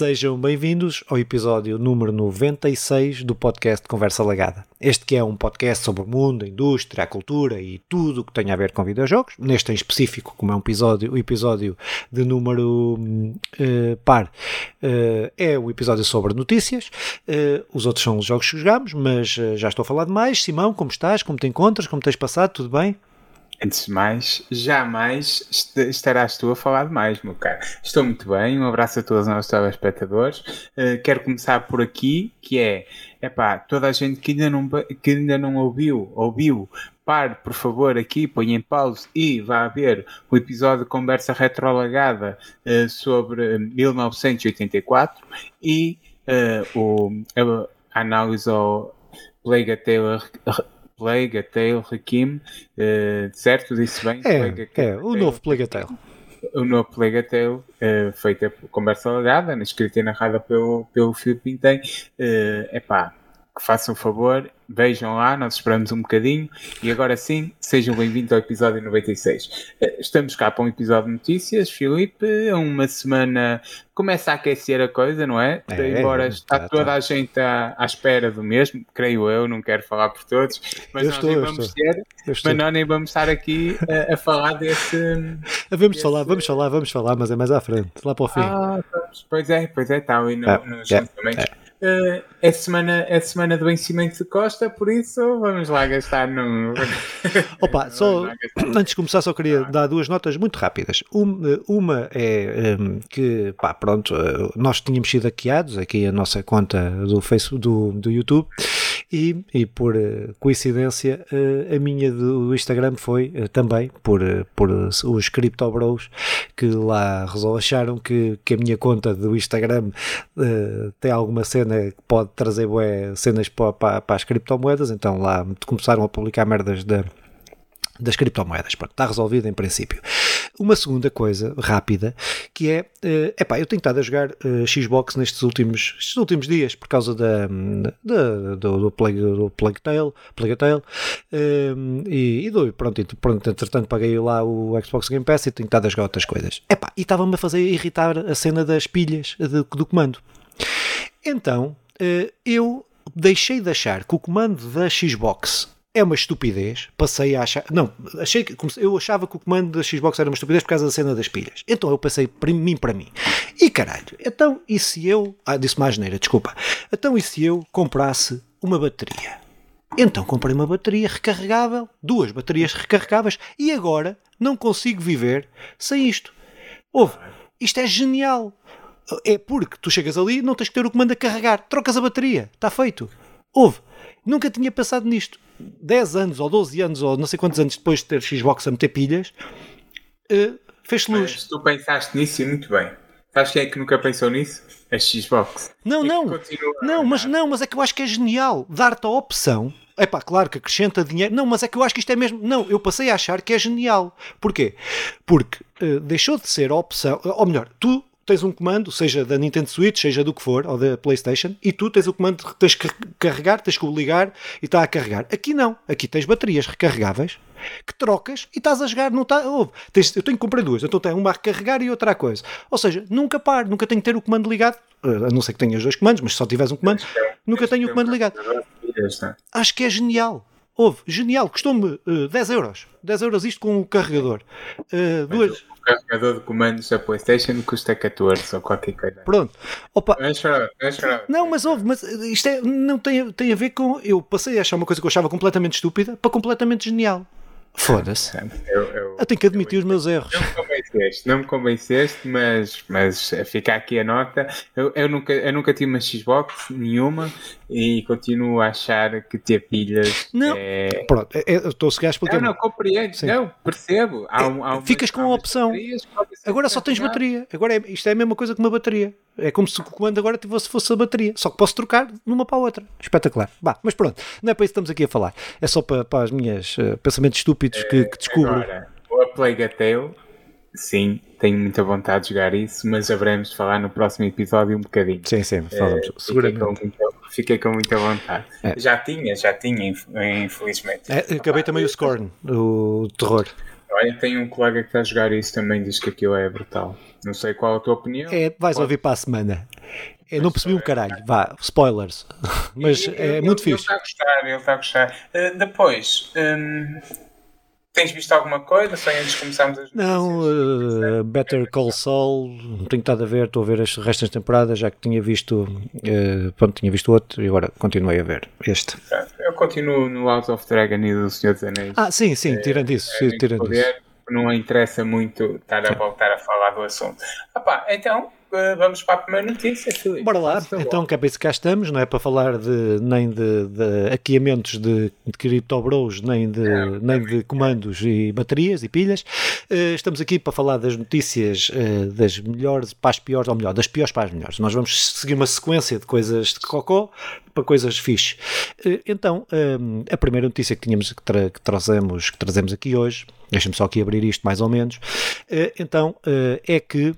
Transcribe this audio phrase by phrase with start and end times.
[0.00, 4.64] Sejam bem-vindos ao episódio número 96 do podcast Conversa Lagada.
[4.80, 8.24] Este que é um podcast sobre o mundo, a indústria, a cultura e tudo o
[8.24, 9.34] que tem a ver com videojogos.
[9.38, 11.76] Neste em específico, como é um episódio, o episódio
[12.10, 14.32] de número uh, par,
[14.82, 16.90] uh, é o episódio sobre notícias.
[17.28, 20.42] Uh, os outros são os jogos que jogamos, mas já estou a falar demais.
[20.42, 21.22] Simão, como estás?
[21.22, 21.86] Como te encontras?
[21.86, 22.52] Como tens passado?
[22.52, 22.96] Tudo bem?
[23.62, 27.58] Antes de mais, jamais estarás tu a falar demais, meu caro.
[27.82, 30.38] Estou muito bem, um abraço a todos os nossos telespectadores.
[30.78, 32.86] Uh, quero começar por aqui, que é,
[33.20, 34.66] epá, toda a gente que ainda não,
[35.02, 36.70] que ainda não ouviu, ouviu,
[37.04, 42.38] pare, por favor, aqui, põe em pause e vá ver o episódio de Conversa Retrolagada
[42.64, 45.22] uh, sobre 1984
[45.62, 47.22] e uh, o,
[47.92, 48.96] a análise ao
[49.44, 50.26] Plague Taylor
[51.00, 52.36] Plague, Tale, Hakim,
[52.76, 53.74] uh, certo?
[53.74, 54.20] Disse bem?
[54.22, 55.86] É, Plague, é o novo Plague Tale.
[56.52, 61.40] O novo Plague Tale, uh, feita por conversa legada, escrita e narrada pelo, pelo Filipe
[61.40, 61.80] Pintem.
[62.18, 63.19] Uh, epá, que
[63.60, 66.48] façam um favor, vejam lá, nós esperamos um bocadinho
[66.82, 69.74] e agora sim, sejam bem-vindos ao episódio 96.
[69.80, 73.60] Eh, estamos cá para um episódio de notícias, Filipe, uma semana
[73.94, 75.62] começa a aquecer a coisa, não é?
[75.68, 76.94] é Embora está tá, toda tá.
[76.94, 80.58] a gente à, à, espera do mesmo, creio eu, não quero falar por todos,
[80.94, 84.16] mas eu nós estou, nem vamos ter, mas nós nem vamos estar aqui a, a
[84.16, 84.96] falar desse.
[85.70, 86.02] Vamos desse...
[86.02, 88.40] falar, vamos falar, vamos falar, mas é mais à frente, lá para o fim.
[88.40, 88.80] Ah,
[89.28, 91.69] pois é, pois é, está ali no, ah, nos é, é.
[91.82, 96.74] Uh, é, semana, é semana do vencimento de Costa, por isso vamos lá gastar no.
[97.58, 98.26] Opa, só
[98.76, 101.02] antes de começar, só queria dar duas notas muito rápidas.
[101.10, 106.42] Uma, uma é um, que, pá, pronto, eh, nós tínhamos sido hackeados aqui a nossa
[106.42, 108.46] conta do Facebook, do, do YouTube,
[109.12, 114.20] e, e por uh, coincidência, uh, a minha do, Instagram foi também por,
[114.54, 116.10] por os Crypto Bros
[116.56, 119.90] que lá acharam que, que a minha conta do Instagram
[121.00, 125.46] tem alguma cena que pode trazer bué, cenas para, para, para as criptomoedas, então lá
[125.66, 127.04] começaram a publicar merdas da,
[128.02, 128.74] das criptomoedas.
[128.74, 130.00] Pronto, está resolvido em princípio.
[130.58, 132.14] Uma segunda coisa rápida
[132.52, 136.46] que é, uh, epá, eu tenho estado a jogar uh, Xbox nestes últimos, estes últimos
[136.46, 137.46] dias por causa da,
[138.04, 143.50] da do, do, Plague, do Plague Tale, Plague Tale uh, e, e do, pronto, pronto,
[143.50, 146.62] entretanto paguei lá o Xbox Game Pass e tenho estado a jogar outras coisas.
[146.68, 150.18] Epá, e estava-me a fazer irritar a cena das pilhas do, do comando.
[151.24, 157.34] Então, eh, eu deixei de achar que o comando da Xbox é uma estupidez, passei
[157.34, 157.64] a achar.
[157.70, 160.84] Não, achei que, eu achava que o comando da Xbox era uma estupidez por causa
[160.84, 161.64] da cena das pilhas.
[161.66, 163.08] Então eu passei para mim para mim.
[163.60, 165.34] E caralho, então e se eu.
[165.44, 166.54] Ah, disse mais geneira, desculpa.
[166.92, 169.40] Então e se eu comprasse uma bateria?
[169.98, 176.32] Então comprei uma bateria recarregável, duas baterias recarregáveis e agora não consigo viver sem isto.
[176.92, 177.16] Ouve,
[177.60, 178.52] isto é genial
[179.24, 182.00] é porque tu chegas ali não tens que ter o comando a carregar, trocas a
[182.00, 183.10] bateria, está feito.
[183.52, 183.80] Houve.
[184.24, 185.38] Nunca tinha pensado nisto.
[185.58, 188.70] 10 anos ou 12 anos ou não sei quantos anos depois de ter Xbox a
[188.70, 189.32] meter pilhas,
[190.32, 191.32] uh, fez luz.
[191.32, 192.90] Mas tu pensaste nisso e muito bem.
[193.32, 194.62] Sabes quem é que nunca pensou nisso?
[194.90, 195.70] A Xbox.
[195.84, 196.40] Não, é não.
[196.82, 199.72] Não, mas não, mas é que eu acho que é genial dar-te a opção.
[199.96, 201.34] É pá, claro que acrescenta dinheiro.
[201.34, 202.40] Não, mas é que eu acho que isto é mesmo.
[202.42, 204.16] Não, eu passei a achar que é genial.
[204.40, 204.74] Porquê?
[205.24, 207.20] Porque uh, deixou de ser a opção.
[207.22, 210.78] Ou melhor, tu tens um comando, seja da Nintendo Switch, seja do que for, ou
[210.78, 214.32] da PlayStation, e tu tens o comando, tens que carregar, tens que o ligar
[214.62, 215.26] e está a carregar.
[215.32, 217.40] Aqui não, aqui tens baterias recarregáveis
[217.84, 220.84] que trocas e estás a jogar, não está, oh, tens, eu tenho que comprar duas,
[220.84, 222.44] então tenho uma a recarregar e outra a coisa.
[222.70, 225.52] Ou seja, nunca paro, nunca tenho que ter o comando ligado, eh, a não ser
[225.54, 227.02] que tenhas dois comandos, mas se só tiveres um comando,
[227.44, 228.34] nunca tenho o comando ligado.
[229.52, 230.46] Acho que é genial.
[230.76, 232.86] Houve, genial, custou-me uh, 10 euros.
[233.02, 234.40] 10 euros isto com o carregador.
[234.78, 239.20] Uh, duas, carregador de comandos da PlayStation custa 14 ou qualquer coisa.
[239.20, 239.58] Pronto.
[239.94, 240.16] Opa.
[240.20, 241.24] Não, chorar, não, chorar.
[241.28, 244.00] não, mas houve, mas isto é, não tem, tem a ver com.
[244.02, 247.26] Eu passei a achar uma coisa que eu achava completamente estúpida para completamente genial.
[247.74, 248.36] Foda-se.
[248.66, 250.32] Eu, eu, eu, tenho que admitir eu, os meus erros.
[250.32, 254.46] Não me convenceste, não me convenceste, mas, mas fica aqui a nota.
[254.76, 257.32] Eu, eu, nunca, eu nunca tive uma Xbox nenhuma
[257.68, 260.28] e continuo a achar que ter pilhas.
[260.32, 261.04] Não, é...
[261.06, 262.40] pronto, é, eu estou a seguir a explicar.
[262.40, 263.26] Não, não, compreendo, Sim.
[263.26, 264.26] não, percebo.
[264.28, 265.72] Há um, há uma, Ficas com a opção.
[266.44, 267.46] Agora só tens bateria.
[267.52, 269.14] Agora é, isto é a mesma coisa que uma bateria.
[269.40, 271.32] É como se o comando agora fosse, fosse a bateria.
[271.36, 272.84] Só que posso trocar de uma para a outra.
[273.00, 273.50] Espetacular.
[273.60, 275.34] Bah, mas pronto, não é para isso que estamos aqui a falar.
[275.60, 278.50] É só para, para os meus uh, pensamentos estúpidos que, que descubro.
[278.50, 280.10] Agora, o A Plague Tale,
[280.74, 284.80] sim, tenho muita vontade de jogar isso, mas haveremos de falar no próximo episódio um
[284.80, 285.22] bocadinho.
[285.24, 286.08] Sim, sim, falamos.
[286.08, 286.58] Uh, seguramente.
[286.58, 288.44] Fiquei com, muita, fiquei com muita vontade.
[288.62, 288.74] É.
[288.78, 289.94] Já tinha, já tinha,
[290.44, 291.10] infelizmente.
[291.10, 293.46] É, acabei também o Scorn, o terror.
[293.92, 296.96] Olha, tem um colega que está a jogar isso também diz que aquilo é brutal.
[297.24, 298.30] Não sei qual a tua opinião.
[298.32, 298.82] É, vais Pode.
[298.82, 299.68] ouvir para a semana.
[300.30, 302.24] Eu não percebi um caralho, vá, spoilers.
[302.76, 303.70] Mas e, é muito fixe.
[303.70, 305.16] Ele está a gostar, ele está a gostar.
[305.34, 307.00] Uh, depois, um,
[307.92, 308.96] Tens visto alguma coisa?
[308.96, 313.64] Só antes começarmos as Não, uh, Better Call Saul, não tenho estado a ver, estou
[313.64, 317.42] a ver as restas de temporada, já que tinha visto, uh, pronto, tinha visto outro
[317.42, 318.96] e agora continuei a ver este.
[319.40, 321.92] Eu continuo no House of Dragon e do Senhor dos Anéis.
[321.96, 323.94] Ah, sim, sim, é, tirando isso, é, tirando isso.
[324.30, 327.16] Não interessa muito estar a voltar a falar do assunto.
[327.52, 328.30] Ah pá, então,
[328.78, 330.22] vamos para a primeira notícia, Filipe.
[330.22, 332.98] Bora lá, então que é para isso que cá estamos, não é para falar de,
[333.00, 338.82] nem de, de hackeamentos de, de CryptoBros, nem de, é, nem de comandos e baterias
[338.82, 339.24] e pilhas.
[339.70, 343.72] Uh, estamos aqui para falar das notícias uh, das melhores para as piores, ou melhor,
[343.72, 344.58] das piores para as melhores.
[344.58, 347.10] Nós vamos seguir uma sequência de coisas de cocó
[347.54, 348.36] para coisas fixe.
[348.84, 349.46] Uh, então,
[350.10, 353.84] a primeira notícia que tínhamos que, tra que, trazemos, que trazemos aqui hoje, deixa-me só
[353.84, 354.98] aqui abrir isto mais ou menos,
[355.78, 356.14] então
[356.66, 357.14] é que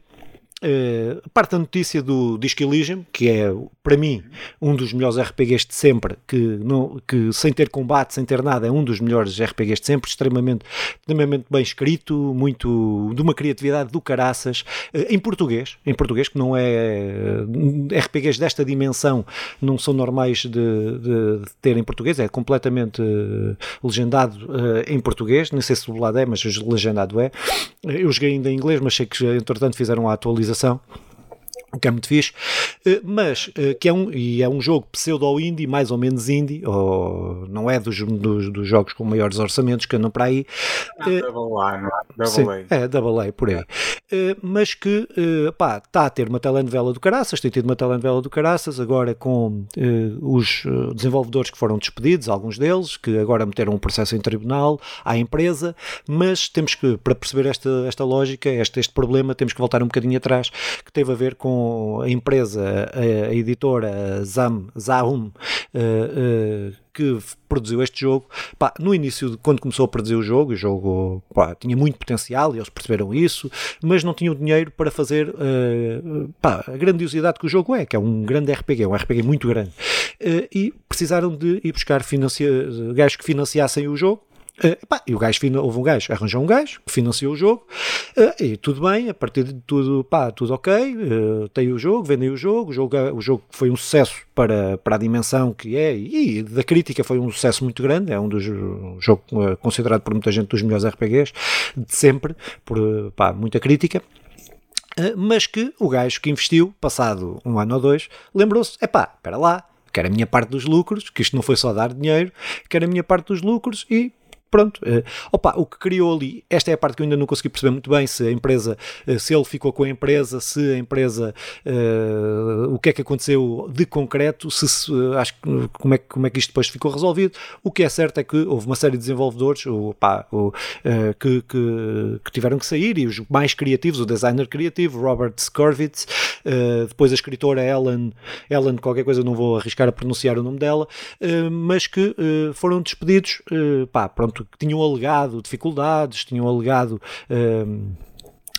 [0.63, 3.47] Uh, parte da notícia do Disco Elysium, que é,
[3.83, 4.23] para mim,
[4.61, 8.67] um dos melhores RPGs de sempre, que, não, que sem ter combate, sem ter nada,
[8.67, 10.65] é um dos melhores RPGs de sempre, extremamente,
[11.01, 14.65] extremamente bem escrito, muito, de uma criatividade do caraças,
[14.95, 19.27] uh, em português, em português, que não é, uh, RPGs desta dimensão
[19.61, 23.03] não são normais de, de, de ter em português, é completamente
[23.83, 24.39] legendado
[24.87, 27.31] em português, nem sei se dublado é, mas legendado é.
[27.83, 30.81] Eu joguei ainda em inglês, mas sei que, entretanto, fizeram a atualização
[31.81, 32.33] que é muito fixe,
[32.85, 36.63] eh, mas eh, que é um, e é um jogo pseudo-indie, mais ou menos indie,
[36.67, 40.47] ou não é dos, dos, dos, jogos com maiores orçamentos que andam para aí.
[41.01, 42.03] Uh, double A, não é?
[42.17, 42.75] Double sim, A.
[42.75, 43.57] É, double A, por aí.
[43.57, 45.09] Uh, mas que,
[45.57, 49.15] pá, está a ter uma telenovela do Caraças, tem tido uma telenovela do Caraças, agora
[49.15, 49.65] com
[50.21, 50.65] os
[50.95, 55.75] desenvolvedores que foram despedidos, alguns deles, que agora meteram um processo em tribunal à empresa,
[56.07, 59.87] mas temos que, para perceber esta, esta lógica, este, este problema, temos que voltar um
[59.87, 60.51] bocadinho atrás,
[60.85, 61.62] que teve a ver com
[62.03, 67.19] a empresa, a, editora Zam, Zahum, uh, uh, que
[67.49, 68.27] produziu este jogo,
[68.59, 71.99] pá, no início, de, quando começou a produzir o jogo, o jogo pá, tinha muito
[71.99, 73.51] potencial e eles perceberam isso,
[73.83, 77.97] mas não tinham dinheiro para fazer uh, pá, a grandiosidade que o jogo é, que
[77.97, 79.71] é um grande RPG, um RPG muito grande.
[80.21, 82.03] Uh, e precisaram de ir buscar
[82.95, 84.23] gajos que financiassem o jogo
[84.59, 87.67] Uh, pá, e o gajo, houve um gajo, arranjou um gajo que financiou o jogo
[88.19, 92.05] uh, e tudo bem, a partir de tudo, pá, tudo ok, uh, tem o jogo,
[92.05, 95.75] vendem o jogo, o jogo, o jogo foi um sucesso para, para a dimensão que
[95.75, 99.23] é e, da crítica foi um sucesso muito grande, é um dos um jogo
[99.61, 101.33] considerado por muita gente dos melhores RPGs
[101.75, 102.79] de sempre, por
[103.17, 104.03] pá, muita crítica.
[105.17, 109.39] mas que o gajo que investiu, passado um ano ou dois, lembrou-se: é pá, espera
[109.39, 112.31] lá, quero a minha parte dos lucros, que isto não foi só dar dinheiro,
[112.69, 114.13] quero a minha parte dos lucros e
[114.53, 115.03] pronto, uh,
[115.33, 117.71] opa, o que criou ali, esta é a parte que eu ainda não consegui perceber
[117.71, 118.77] muito bem, se a empresa,
[119.09, 121.35] uh, se ele ficou com a empresa, se a empresa,
[121.67, 126.27] uh, o que é que aconteceu de concreto, se, se acho que como é, como
[126.27, 127.33] é que isto depois ficou resolvido.
[127.65, 130.53] O que é certo é que houve uma série de desenvolvedores opa, o,
[131.19, 136.07] que, que, que, tiveram que sair e os mais criativos, o designer criativo, Robert Skurwitz,
[136.87, 138.13] depois a escritora Ellen,
[138.51, 140.87] Ellen qualquer coisa, não vou arriscar a pronunciar o nome dela,
[141.51, 142.15] mas que
[142.55, 143.41] foram despedidos,
[143.91, 147.01] pá, pronto, que tinham alegado dificuldades, tinham alegado.
[147.31, 147.93] Um,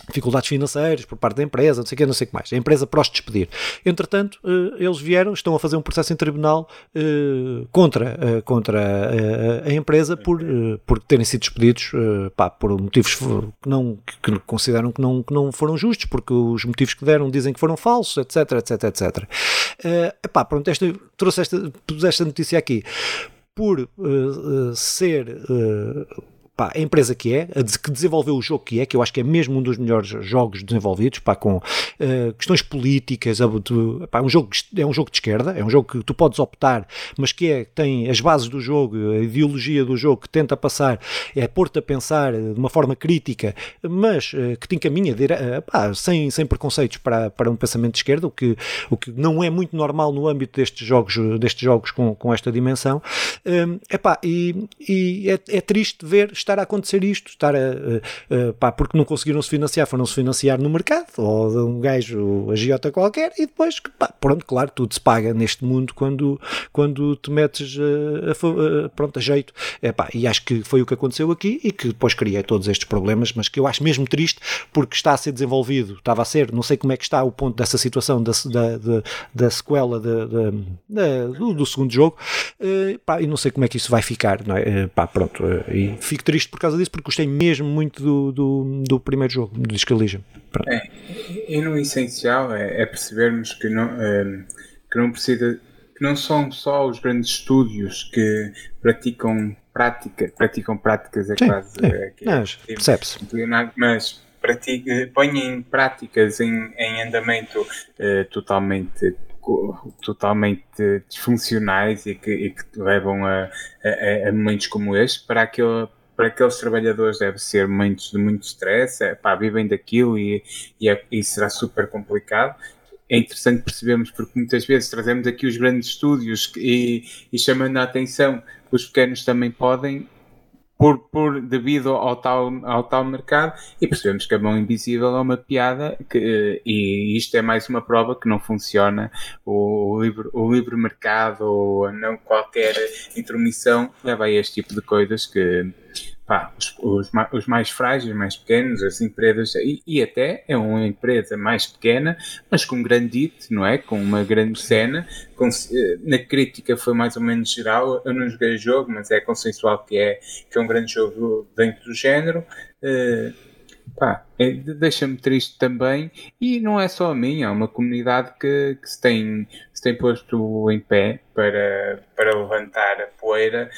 [0.08, 2.52] dificuldades financeiras por parte da empresa, não sei o que, não sei o que mais.
[2.52, 3.48] A empresa para os despedir.
[3.84, 9.10] Entretanto, eh, eles vieram, estão a fazer um processo em tribunal eh, contra, eh, contra
[9.64, 10.40] a empresa por,
[10.86, 11.92] por terem sido despedidos
[12.36, 16.64] pá, por motivos que, não, que consideram que não, que não foram justos, porque os
[16.64, 19.28] motivos que deram dizem que foram falsos, etc, etc, etc.
[20.22, 22.82] Epá, pronto, esta, trouxe esta, pus esta notícia aqui
[23.54, 26.24] por uh, ser uh,
[26.56, 27.48] pá, a empresa que é,
[27.82, 30.08] que desenvolveu o jogo que é, que eu acho que é mesmo um dos melhores
[30.24, 33.38] jogos desenvolvidos, pá, com uh, questões políticas,
[34.10, 36.86] pá, um jogo, é um jogo de esquerda, é um jogo que tu podes optar,
[37.18, 41.00] mas que é, tem as bases do jogo, a ideologia do jogo que tenta passar,
[41.34, 45.92] é pôr-te a pensar de uma forma crítica, mas uh, que te encaminha uh, pá,
[45.94, 48.56] sem, sem preconceitos para, para um pensamento de esquerda, o que,
[48.90, 52.52] o que não é muito normal no âmbito destes jogos, destes jogos com, com esta
[52.52, 53.02] dimensão.
[53.44, 57.60] Um, epá, e, e é, é triste ver estar a acontecer isto, estar a,
[58.58, 62.90] pá, porque não conseguiram se financiar, foram-se financiar no mercado, ou de um gajo agiota
[62.90, 66.40] qualquer, e depois, pá, pronto, claro, tudo se paga neste mundo quando,
[66.72, 69.52] quando te metes a, a, pronto, a jeito.
[69.80, 72.68] É, pá, e acho que foi o que aconteceu aqui e que depois criei todos
[72.68, 74.40] estes problemas, mas que eu acho mesmo triste
[74.72, 77.32] porque está a ser desenvolvido, estava a ser, não sei como é que está o
[77.32, 79.02] ponto dessa situação da, da, da,
[79.34, 82.16] da sequela de, do, do, segundo jogo,
[82.60, 84.84] uh, pá, e não sei como é que isso vai ficar, não é?
[84.84, 88.02] Uh, pá, pronto, uh, e fico triste triste por causa disso, porque gostei mesmo muito
[88.02, 89.94] do, do, do primeiro jogo, do Disco.
[90.66, 90.82] É,
[91.48, 94.44] e no essencial é, é percebermos que não, é,
[94.90, 95.60] que não precisa
[95.96, 101.86] que não são só os grandes estúdios que praticam prática, praticam práticas é Sim, quase
[101.86, 103.18] é, é, mas percebe-se.
[103.76, 109.14] Mas pratica, põem em práticas em, em andamento uh, totalmente
[110.02, 113.50] totalmente disfuncionais e que, e que levam a,
[113.84, 118.42] a, a, momentos como este para aquele para aqueles trabalhadores deve ser momentos de muito
[118.44, 120.42] stress, é, pá, vivem daquilo e,
[120.80, 122.56] e, é, e será super complicado.
[123.08, 127.82] É interessante percebermos porque muitas vezes trazemos aqui os grandes estúdios e, e chamando a
[127.82, 130.08] atenção os pequenos também podem
[130.76, 135.20] por, por devido ao tal, ao tal mercado e percebemos que a mão invisível é
[135.20, 139.10] uma piada que, e isto é mais uma prova que não funciona.
[139.44, 142.74] O, o, livre, o livre mercado ou não qualquer
[143.16, 145.72] intromissão leva a este tipo de coisas que
[146.26, 150.86] pá, os, os, os, mais frágeis, mais pequenos, as empresas, e, e, até é uma
[150.86, 152.16] empresa mais pequena,
[152.50, 153.78] mas com grande hit, não é?
[153.78, 155.06] Com uma grande cena.
[155.36, 158.02] Com, eh, na crítica foi mais ou menos geral.
[158.04, 160.18] Eu não joguei o jogo, mas é consensual que é,
[160.50, 162.44] que é um grande jogo dentro do género.
[162.82, 163.34] Uh,
[163.96, 166.10] pá, é, deixa-me triste também.
[166.40, 169.96] E não é só a minha, é uma comunidade que, que se, tem, se tem
[169.96, 173.70] posto em pé para, para levantar a poeira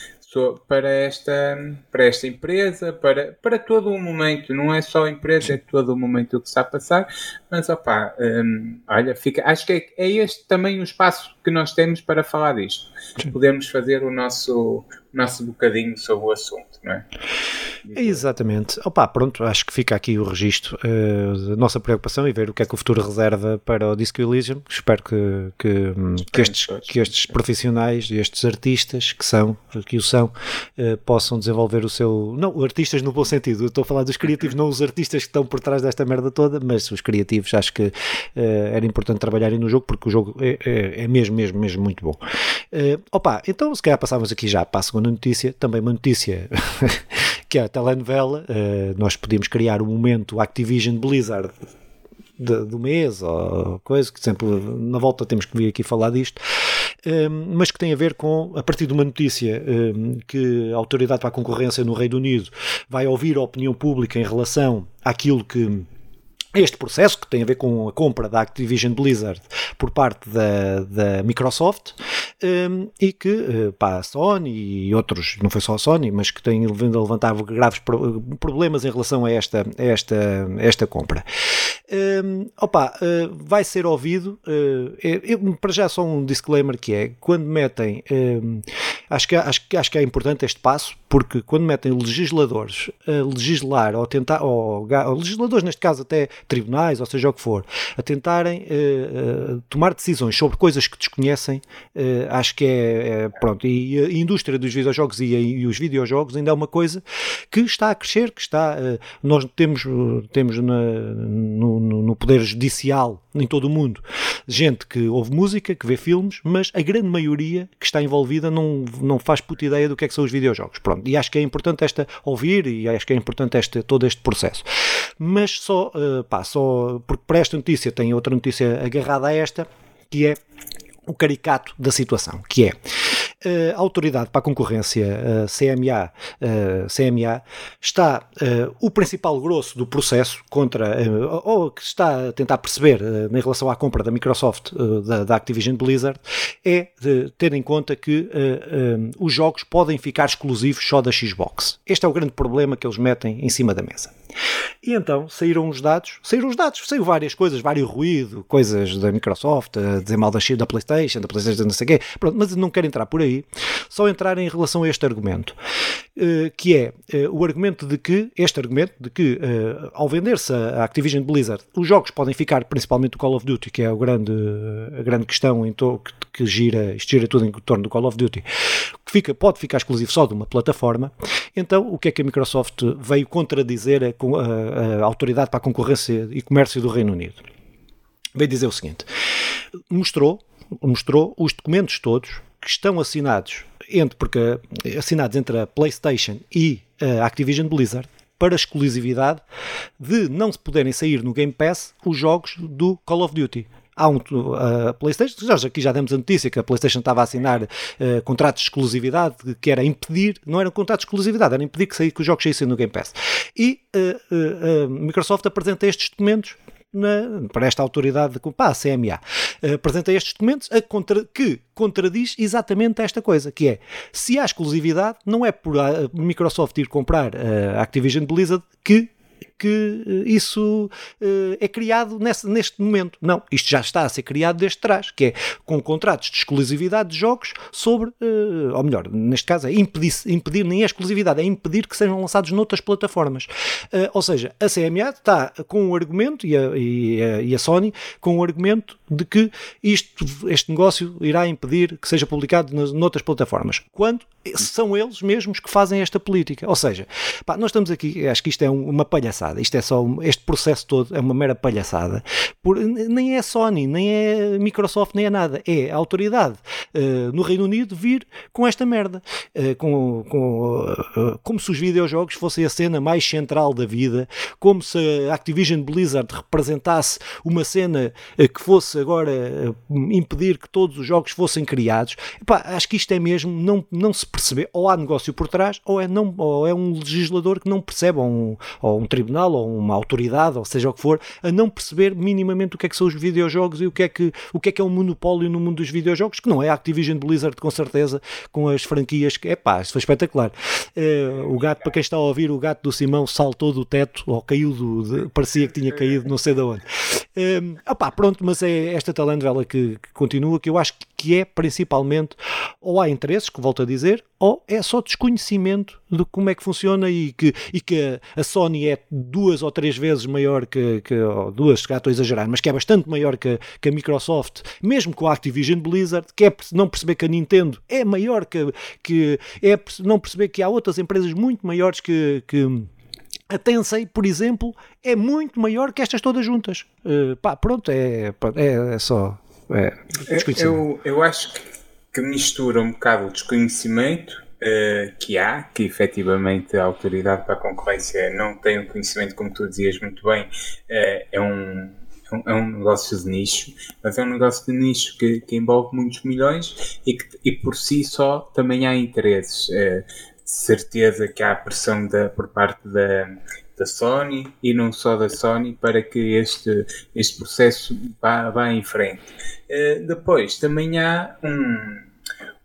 [0.67, 1.57] para esta,
[1.91, 5.93] para esta empresa, para, para todo o momento, não é só a empresa, é todo
[5.93, 7.07] o momento que está a passar,
[7.51, 11.73] mas opá, hum, olha, fica, acho que é, é, este também o espaço que nós
[11.73, 12.91] temos para falar disto.
[13.33, 14.85] Podemos fazer o nosso,
[15.15, 17.05] nosso bocadinho sobre o assunto, não é?
[17.95, 18.81] Exatamente.
[18.85, 22.55] Opa, pronto, acho que fica aqui o registro uh, da nossa preocupação e ver o
[22.55, 24.61] que é que o futuro reserva para o Disco Elysium.
[24.69, 25.95] Espero que, que,
[26.33, 30.33] que, estes, que estes profissionais, estes artistas que são, que o são,
[30.77, 32.35] uh, possam desenvolver o seu.
[32.37, 35.29] Não, artistas no bom sentido, eu estou a falar dos criativos, não os artistas que
[35.29, 37.93] estão por trás desta merda toda, mas os criativos acho que uh,
[38.35, 42.05] era importante trabalharem no jogo porque o jogo é, é, é mesmo, mesmo, mesmo muito
[42.05, 42.15] bom.
[43.13, 46.49] opa, então se calhar passávamos aqui já para a segunda notícia, também uma notícia
[47.49, 51.51] que é a telenovela, uh, nós podíamos criar um momento Activision Blizzard
[52.39, 56.41] de, do mês ou coisa, que sempre na volta temos que vir aqui falar disto,
[57.07, 60.71] um, eh, mas que tem a ver com, a partir de uma notícia um, que
[60.71, 62.51] a Autoridade para a Concorrência no Reino Unido
[62.91, 65.83] vai ouvir a opinião pública em relação àquilo que
[66.59, 69.41] este processo, que tem a ver com a compra da Activision Blizzard
[69.79, 71.93] por parte da, da Microsoft,
[72.43, 74.51] um, e que uh, pá, a Sony
[74.89, 77.81] e outros, não foi só a Sony, mas que têm vindo a levantar graves
[78.41, 80.17] problemas em relação a esta, a esta,
[80.59, 81.25] a esta compra.
[82.25, 87.13] Um, opa, uh, vai ser ouvido, uh, eu, para já só um disclaimer que é,
[87.21, 88.61] quando metem, um,
[89.09, 93.95] acho, que, acho, acho que é importante este passo, porque quando metem legisladores a legislar
[93.95, 97.65] ou tentar, ou, ou legisladores neste caso até tribunais, ou seja o que for,
[97.97, 101.61] a tentarem uh, uh, tomar decisões sobre coisas que desconhecem,
[101.95, 106.37] uh, acho que é, é, pronto, e a indústria dos videojogos e, e, os videojogos
[106.37, 107.03] ainda é uma coisa
[107.51, 108.77] que está a crescer, que está,
[109.23, 109.85] nós temos,
[110.33, 114.03] temos na, no, no poder judicial em todo o mundo
[114.47, 118.85] gente que ouve música, que vê filmes, mas a grande maioria que está envolvida não,
[119.01, 120.79] não faz puta ideia do que é que são os videojogos.
[120.79, 124.07] Pronto, e acho que é importante esta ouvir e acho que é importante este, todo
[124.07, 124.63] este processo.
[125.19, 129.67] Mas só, uh, pá, só porque para esta notícia tem outra notícia agarrada a esta,
[130.09, 130.35] que é
[131.07, 132.73] o caricato da situação, que é
[133.75, 137.43] a Autoridade para a Concorrência, a CMA, a CMA
[137.81, 138.29] está
[138.81, 140.97] o principal grosso do processo contra,
[141.45, 143.01] ou que está a tentar perceber
[143.31, 144.73] em relação à compra da Microsoft,
[145.05, 146.19] da, da Activision Blizzard,
[146.65, 146.89] é
[147.39, 148.29] ter em conta que
[149.19, 151.79] os jogos podem ficar exclusivos só da Xbox.
[151.87, 154.11] Este é o grande problema que eles metem em cima da mesa.
[154.83, 159.11] E então saíram os dados, saíram os dados, saiu várias coisas, vários ruído, coisas da
[159.11, 162.55] Microsoft, a dizer mal da, da PlayStation, da PlayStation não sei o quê, pronto, mas
[162.55, 163.45] não quero entrar por aí,
[163.89, 165.55] só entrar em relação a este argumento,
[166.17, 170.53] uh, que é uh, o argumento de que, este argumento de que uh, ao vender-se
[170.53, 173.97] a Activision Blizzard, os jogos podem ficar, principalmente o Call of Duty, que é o
[173.97, 174.33] grande,
[174.99, 176.01] a grande questão em to,
[176.33, 178.45] que gira, isto gira tudo em torno do Call of Duty,
[179.07, 181.13] que fica, pode ficar exclusivo só de uma plataforma,
[181.55, 185.61] então o que é que a Microsoft veio contradizer a, a, a Autoridade para a
[185.61, 187.35] Concorrência e Comércio do Reino Unido?
[188.35, 189.07] Veio dizer o seguinte,
[189.89, 190.41] mostrou,
[190.83, 194.59] mostrou os documentos todos que estão assinados entre, porque,
[194.99, 199.41] assinados entre a PlayStation e a Activision Blizzard para exclusividade
[199.99, 203.67] de não se poderem sair no Game Pass os jogos do Call of Duty.
[203.97, 204.21] Há um,
[204.55, 208.23] a PlayStation, já, aqui já demos a notícia que a PlayStation estava a assinar uh,
[208.25, 211.97] contratos de exclusividade, que era impedir, não era um contrato de exclusividade, era impedir que,
[211.97, 213.15] saí, que os jogos saíssem no Game Pass.
[213.57, 216.57] E uh, a Microsoft apresenta estes documentos
[216.93, 219.19] na, para esta autoridade, pá, a CMA,
[219.63, 223.79] uh, apresenta estes documentos a contra, que contradiz exatamente esta coisa, que é,
[224.13, 229.11] se há exclusividade, não é por a Microsoft ir comprar a Activision Blizzard que
[229.59, 233.19] que eh, isso uh, é criado nesse, neste momento.
[233.21, 235.35] Não, isto já está a ser criado desde trás, que é
[235.65, 240.65] com contratos de exclusividade de jogos sobre, uh, ou melhor, neste caso é impedir, impedir
[240.65, 243.47] nem a exclusividade, é impedir que sejam lançados noutras plataformas.
[244.13, 247.93] Ou seja, a CMA está com o argumento, e a, e a, e a Sony,
[248.21, 249.51] com o argumento de que
[249.83, 253.83] isto, este negócio irá impedir que seja publicado nas, noutras plataformas.
[253.93, 254.21] Quando
[254.55, 256.69] são eles mesmos que fazem esta política.
[256.69, 257.07] Ou seja,
[257.45, 260.87] pá, nós estamos aqui, acho que isto é uma palhaçada, isto é só, este processo
[260.87, 262.23] todo é uma mera palhaçada.
[262.63, 265.63] Por, nem é Sony, nem é Microsoft, nem é nada.
[265.67, 266.57] É a autoridade
[266.95, 269.23] uh, no Reino Unido vir com esta merda.
[269.55, 270.85] Uh, com, com,
[271.17, 274.99] uh, como se os videojogos fossem a cena mais central da vida, como se
[275.31, 281.65] a Activision Blizzard representasse uma cena que fosse agora impedir que todos os jogos fossem
[281.65, 282.17] criados.
[282.41, 285.81] Epá, acho que isto é mesmo, não, não se perceber, ou há negócio por trás,
[285.85, 289.36] ou é, não, ou é um legislador que não percebe, ou um, ou um tribunal,
[289.45, 292.89] ou uma autoridade, ou seja o que for, a não perceber minimamente o que é
[292.89, 294.89] que são os videojogos e o que é que, o que, é, que é um
[294.89, 298.85] monopólio no mundo dos videojogos, que não é a Activision Blizzard, com certeza, com as
[298.85, 300.51] franquias que, é pá, isso foi espetacular.
[300.97, 304.23] Uh, o gato, para quem está a ouvir, o gato do Simão saltou do teto,
[304.27, 306.83] ou caiu do, de, parecia que tinha caído, não sei de onde.
[307.37, 311.45] Uh, opá, pronto, mas é esta telenovela que, que continua, que eu acho que é
[311.45, 312.37] principalmente,
[312.81, 316.63] ou há interesses, que volto a dizer, ou é só desconhecimento de como é que
[316.63, 321.15] funciona e que, e que a Sony é duas ou três vezes maior que, que
[321.55, 325.15] duas, já estou a exagerar, mas que é bastante maior que, que a Microsoft, mesmo
[325.15, 329.39] com a Activision Blizzard, que é não perceber que a Nintendo é maior que, que
[329.63, 332.87] é não perceber que há outras empresas muito maiores que, que
[333.49, 336.85] a Tensei, por exemplo, é muito maior que estas todas juntas.
[337.05, 339.39] Uh, pá, pronto, é, é, é só.
[339.71, 339.93] É,
[340.59, 341.77] eu, eu acho que
[342.17, 347.59] que mistura um bocado o desconhecimento uh, que há, que efetivamente a autoridade para a
[347.59, 351.91] concorrência não tem o conhecimento, como tu dizias muito bem, uh, é um,
[352.47, 353.71] é um negócio de nicho,
[354.03, 357.77] mas é um negócio de nicho que, que envolve muitos milhões e que e por
[357.77, 359.67] si só também há interesses.
[359.67, 363.29] De certeza que há pressão da, por parte da,
[363.77, 368.83] da Sony e não só da Sony para que este, este processo vá, vá em
[368.83, 369.23] frente.
[369.71, 372.01] Uh, depois também há um,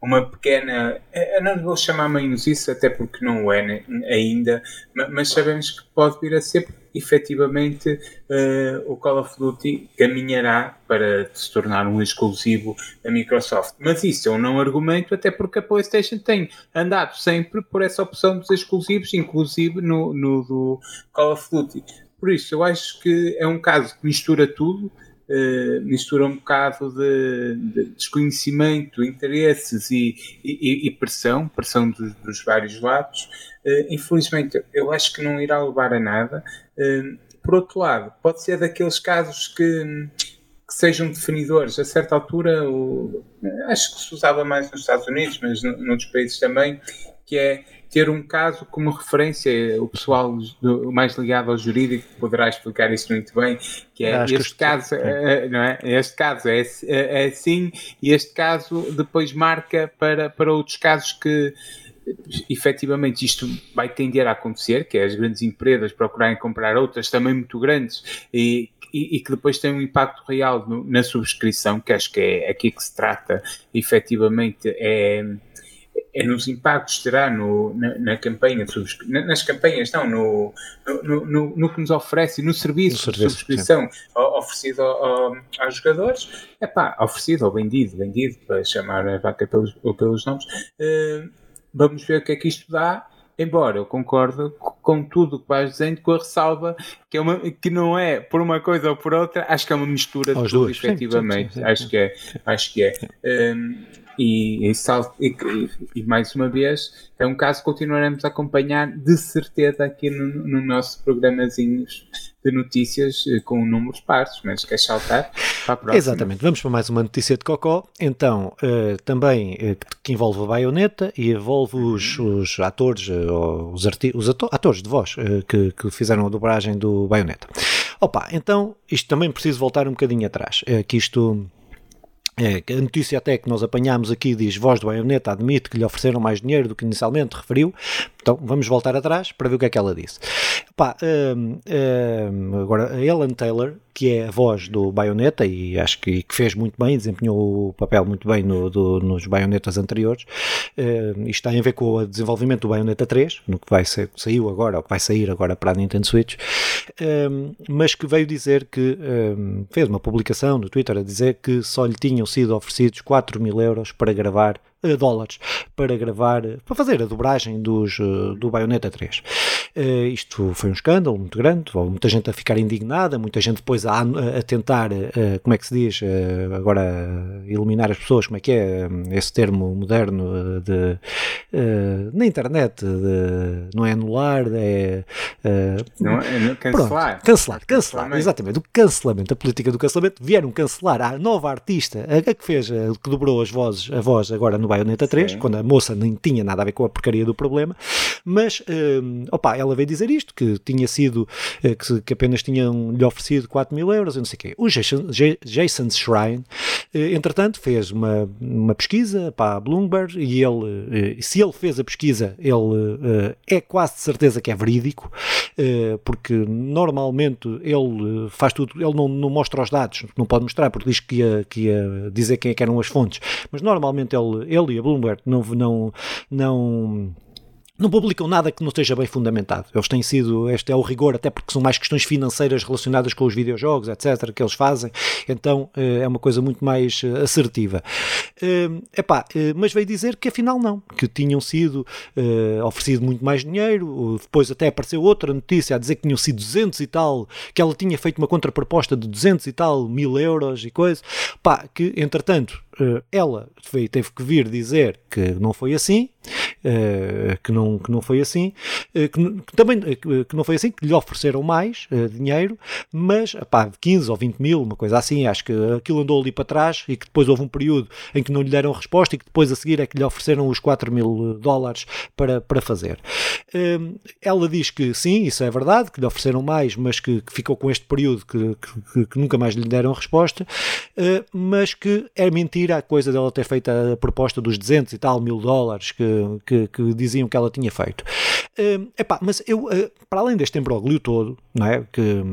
[0.01, 1.01] uma pequena.
[1.13, 5.85] Eu não vou chamar menos isso, até porque não o é ainda, mas sabemos que
[5.93, 7.99] pode vir a ser efetivamente
[8.29, 13.75] uh, o Call of Duty caminhará para se tornar um exclusivo da Microsoft.
[13.79, 18.03] Mas isso é um não argumento, até porque a PlayStation tem andado sempre por essa
[18.03, 20.79] opção dos exclusivos, inclusive no, no do
[21.13, 21.83] Call of Duty.
[22.19, 24.91] Por isso, eu acho que é um caso que mistura tudo
[25.29, 32.43] uh, mistura um bocado de, de desconhecimento, interesses e, e, e, pressão, pressão dos, dos
[32.43, 33.29] vários lados.
[33.65, 36.43] Uh, infelizmente, eu acho que não irá levar a nada.
[36.77, 40.07] Uh, por outro lado, pode ser daqueles casos que,
[40.67, 41.79] que sejam definidores.
[41.79, 43.23] A certa altura, o,
[43.67, 46.79] acho que se usava mais nos Estados Unidos, mas noutros países também,
[47.25, 49.51] que é ter um caso como referência,
[49.83, 53.59] o pessoal do, mais ligado ao jurídico poderá explicar isso muito bem,
[53.93, 55.49] que é Acho este que caso, é.
[55.49, 55.77] não é?
[55.83, 57.69] Este caso é, é, é assim
[58.01, 61.53] e este caso depois marca para, para outros casos que
[62.49, 67.33] efetivamente isto vai tender a acontecer, que é as grandes empresas procurarem comprar outras também
[67.33, 71.91] muito grandes e, e, e que depois tem um impacto real no, na subscrição, que
[71.91, 75.25] acho que é aqui que se trata efetivamente é
[76.13, 80.53] é nos impactos que terá no, na, na campanha de nas campanhas, não, no,
[81.03, 85.75] no, no, no, que nos oferece, no serviço, no serviço de subscrição oferecido ao, aos
[85.75, 91.29] jogadores, é pá, oferecido ou vendido, vendido, para chamar a vaca pelos, pelos nomes, uh,
[91.73, 93.07] vamos ver o que é que isto dá.
[93.39, 94.51] Embora eu concordo
[94.81, 96.75] com tudo o que vais dizendo, com a ressalva
[97.09, 99.75] que, é uma, que não é por uma coisa ou por outra, acho que é
[99.75, 101.53] uma mistura de tudo, efetivamente.
[101.53, 102.13] Sim, sim, sim, acho que é.
[102.45, 102.93] Acho que é.
[103.55, 103.85] Um,
[104.21, 104.71] e, e,
[105.19, 110.11] e, e, mais uma vez, é um caso que continuaremos a acompanhar de certeza aqui
[110.11, 111.85] no, no nosso programazinho
[112.43, 115.31] de notícias eh, com números partos, mas quer saltar
[115.65, 115.97] para a próxima.
[115.97, 120.45] Exatamente, vamos para mais uma notícia de Cocó, então, uh, também uh, que envolve a
[120.45, 125.15] baioneta e envolve os, os atores, uh, os, os ato atores de voz
[125.47, 127.47] que, que, fizeram a dobragem do baioneta.
[127.99, 130.63] Opa, então isto também preciso voltar um bocadinho atrás.
[130.65, 131.47] É que isto
[132.37, 135.83] é, a notícia até que nós apanhámos aqui diz Voz do Baioneta admite que lhe
[135.83, 137.73] ofereceram mais dinheiro do que inicialmente referiu.
[138.21, 140.19] Então vamos voltar atrás para ver o que é que ela disse.
[140.75, 140.95] Pá,
[141.35, 146.23] um, um, agora a Ellen Taylor, que é a voz do Bayonetta e acho que,
[146.23, 150.25] que fez muito bem, desempenhou o papel muito bem no, do, nos Bayonetas anteriores.
[150.77, 154.09] Um, isto tem a ver com o desenvolvimento do Bayonetta 3, no que vai ser,
[154.15, 156.35] saiu agora, ou que vai sair agora para a Nintendo Switch,
[157.29, 161.61] um, mas que veio dizer que um, fez uma publicação no Twitter a dizer que
[161.61, 165.39] só lhe tinham sido oferecidos 4 mil euros para gravar uh, dólares
[165.75, 169.21] para gravar, para fazer a dobragem dos, uh, do Bayonetta 3.
[169.75, 173.85] Uh, isto foi um escândalo muito grande, muita gente a ficar indignada, muita gente depois
[173.85, 174.89] a, a tentar,
[175.43, 176.01] como é que se diz,
[176.55, 180.97] agora iluminar as pessoas, como é que é esse termo moderno de,
[182.13, 185.03] na internet, de, não é anular, é,
[185.99, 187.15] não, é, cancelar.
[187.15, 192.05] Pronto, cancelar, cancelar, exatamente, o cancelamento, a política do cancelamento, vieram cancelar a nova artista,
[192.09, 195.33] a, a que fez, a, que dobrou as vozes, a voz agora no Bayonetta 3,
[195.33, 195.37] Sim.
[195.37, 197.75] quando a moça nem tinha nada a ver com a porcaria do problema,
[198.23, 198.61] mas,
[199.31, 201.27] opa, ela veio dizer isto, que tinha sido,
[201.63, 204.55] eh, que, que apenas tinham lhe oferecido 4 mil euros, e não sei o quê.
[204.57, 205.07] O Jason,
[205.43, 206.43] Jason Shrine,
[206.93, 211.79] eh, entretanto, fez uma, uma pesquisa para a Bloomberg e ele, eh, se ele fez
[211.79, 215.11] a pesquisa, ele é quase de certeza que é verídico,
[216.03, 220.89] porque normalmente ele faz tudo, ele não, não mostra os dados, não pode mostrar, porque
[220.89, 223.19] diz que ia, que ia dizer quem é que eram as fontes,
[223.51, 225.93] mas normalmente ele, ele e a Bloomberg não, não,
[226.29, 227.15] não
[227.81, 229.65] não publicam nada que não esteja bem fundamentado.
[229.73, 233.25] Eles têm sido, este é o rigor, até porque são mais questões financeiras relacionadas com
[233.25, 234.91] os videojogos, etc., que eles fazem,
[235.27, 237.83] então eh, é uma coisa muito mais eh, assertiva.
[238.39, 241.85] Eh, epá, mas veio dizer que afinal não, que tinham sido
[242.63, 246.79] oferecido muito mais dinheiro, depois até apareceu outra notícia a dizer que tinham sido 200
[246.79, 250.69] e tal, que ela tinha feito uma contraproposta de 200 e tal mil euros e
[250.69, 251.01] coisa,
[251.41, 252.61] pá, que entretanto
[253.11, 253.49] ela
[253.89, 256.09] teve que vir dizer que não foi assim,
[256.63, 258.53] Uh, que, não, que não foi assim,
[258.95, 262.55] uh, que, também que não foi assim, que lhe ofereceram mais dinheiro,
[262.93, 266.45] mas pá, 15 ou 20 mil, uma coisa assim, acho que aquilo andou ali para
[266.45, 269.25] trás e que depois houve um período em que não lhe deram resposta e que
[269.25, 272.99] depois a seguir é que lhe ofereceram os 4 mil dólares para, para fazer.
[274.21, 277.57] ela diz que sim, isso é verdade, que lhe ofereceram mais, mas que, que ficou
[277.57, 278.55] com este período que,
[278.93, 280.45] que, que, nunca mais lhe deram resposta,
[281.33, 285.21] mas que é mentira a coisa dela ter feito a proposta dos 200 e tal
[285.21, 286.03] mil dólares que
[286.45, 288.03] que, que diziam que ela tinha feito.
[288.59, 291.83] Uh, epá, mas eu, uh, para além deste embróglio todo, não é?
[291.91, 292.23] que,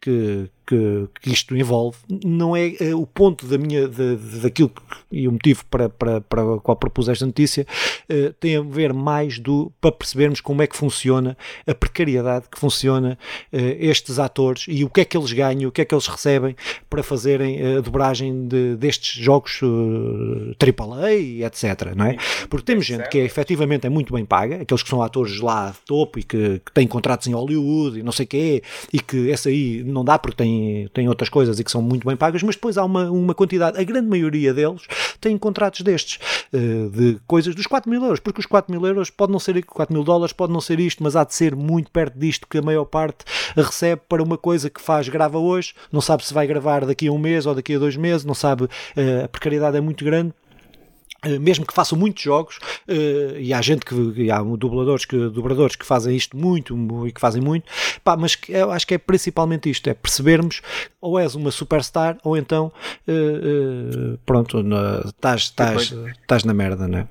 [0.00, 4.82] que, que, que isto envolve, não é, é o ponto da minha, da, daquilo que,
[5.12, 7.66] e o motivo para, para, para o qual propus esta notícia,
[8.10, 12.58] uh, tem a ver mais do, para percebermos como é que funciona a precariedade que
[12.58, 13.18] funciona
[13.52, 16.06] uh, estes atores e o que é que eles ganham, o que é que eles
[16.06, 16.56] recebem
[16.88, 22.16] para fazerem a dobragem de, destes jogos uh, AAA e etc, não é?
[22.48, 25.70] Porque temos gente que é, efetivamente é muito bem paga, aqueles que são atores lá
[25.70, 29.00] de topo e que, que têm contratos em Hollywood e não sei o quê, e
[29.00, 30.53] que essa aí não dá porque tem
[30.92, 33.78] têm, outras coisas e que são muito bem pagas, mas depois há uma, uma quantidade,
[33.78, 34.82] a grande maioria deles
[35.20, 36.18] têm contratos destes,
[36.52, 39.62] uh, de coisas dos 4 mil euros, porque os 4 mil euros pode não ser
[39.64, 42.58] 4 mil dólares, pode não ser isto, mas há de ser muito perto disto que
[42.58, 43.24] a maior parte
[43.56, 47.12] recebe para uma coisa que faz, grava hoje, não sabe se vai gravar daqui a
[47.12, 50.32] um mês ou daqui a dois meses, não sabe, uh, a precariedade é muito grande
[50.43, 50.43] eh,
[51.40, 52.58] mesmo que façam muitos jogos,
[52.88, 57.12] uh, e há gente que, e há dubladores que, dubladores que fazem isto muito e
[57.12, 57.70] que fazem muito,
[58.02, 60.60] pá, mas eu acho que é principalmente isto, é percebermos
[61.00, 62.72] ou és uma superstar ou então
[63.08, 64.64] uh, pronto,
[65.16, 67.08] estás na merda, não é?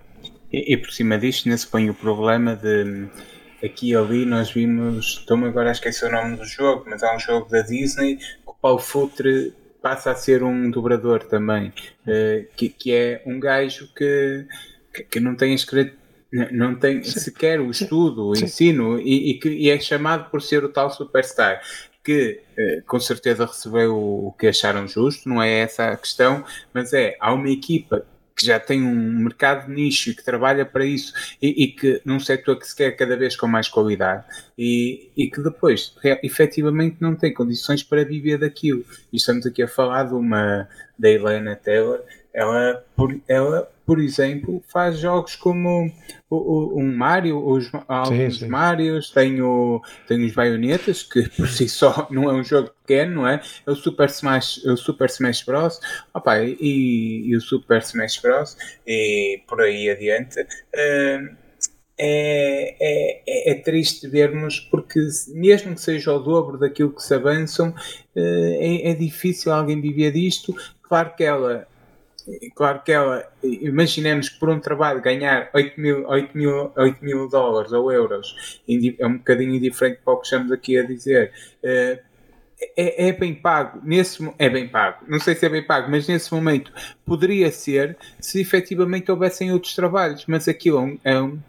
[0.52, 3.08] E, e, por cima disto, nesse põe o problema de
[3.64, 7.16] aqui e ali nós vimos, estou-me agora a esquecer o nome do jogo, mas há
[7.16, 11.74] um jogo da Disney que o Paulo Futre passa a ser um dobrador também,
[12.08, 14.48] uh, que, que é um gajo que,
[14.94, 16.02] que, que não tem escrito
[16.52, 17.20] não tem Sim.
[17.20, 18.46] sequer o estudo, o Sim.
[18.46, 21.62] ensino e, e, que, e é chamado por ser o tal superstar
[22.04, 26.44] que uh, com certeza recebeu o, o que acharam justo, não é essa a questão,
[26.74, 28.04] mas é há uma equipa
[28.36, 32.20] que já tem um mercado nicho e que trabalha para isso e, e, que num
[32.20, 34.26] setor que se quer cada vez com mais qualidade
[34.58, 38.84] e, e que depois efetivamente não tem condições para viver daquilo.
[39.12, 40.68] E estamos aqui a falar de uma
[40.98, 42.02] da Helena Taylor
[42.34, 42.84] ela,
[43.28, 45.92] ela, por exemplo, faz jogos como
[46.30, 48.48] o, o, um Mario, os, alguns sim, sim.
[48.48, 53.16] Marios, tem, o, tem os Baionetas, que por si só não é um jogo pequeno,
[53.16, 53.42] não é?
[53.66, 55.80] É o Super Smash, o Super Smash Bros.
[56.14, 58.58] Opa, e, e o Super Smash Bros.
[58.88, 60.40] e por aí adiante.
[60.42, 61.44] Uh,
[61.96, 67.14] é, é, é, é, triste vermos, porque mesmo que seja o dobro daquilo que se
[67.14, 67.74] avançam,
[68.16, 70.56] é, é difícil alguém viver disto.
[70.82, 71.68] Claro que ela
[72.56, 77.30] claro que ela, imaginemos que por um trabalho ganhar 8 mil, 8 mil, 8 mil
[77.30, 78.62] dólares ou euros
[79.00, 81.32] é um bocadinho diferente para o que estamos aqui a dizer.
[81.64, 82.14] Uh,
[82.78, 86.08] é, é, bem pago, nesse, é bem pago, não sei se é bem pago, mas
[86.08, 86.72] nesse momento
[87.06, 91.40] poderia ser se efetivamente houvessem outros trabalhos, mas aquilo é um, é um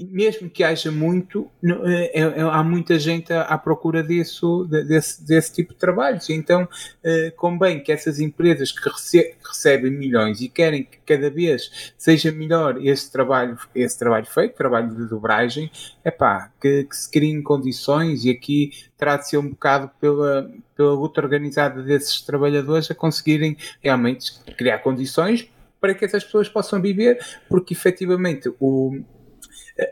[0.00, 1.48] mesmo que haja muito,
[1.92, 6.28] é, é, há muita gente à, procura disso, desse, desse tipo de trabalhos.
[6.30, 6.68] Então,
[7.02, 12.32] é, convém que essas empresas que, rece recebem milhões e querem que cada vez seja
[12.32, 15.70] melhor esse trabalho, esse trabalho feito, trabalho de dobragem,
[16.02, 18.70] é pá, que, que se criem condições e aqui
[19.22, 25.46] ser um bocado pela, pela luta organizada desses trabalhadores a conseguirem realmente criar condições
[25.78, 29.04] para que essas pessoas possam viver, porque efetivamente o,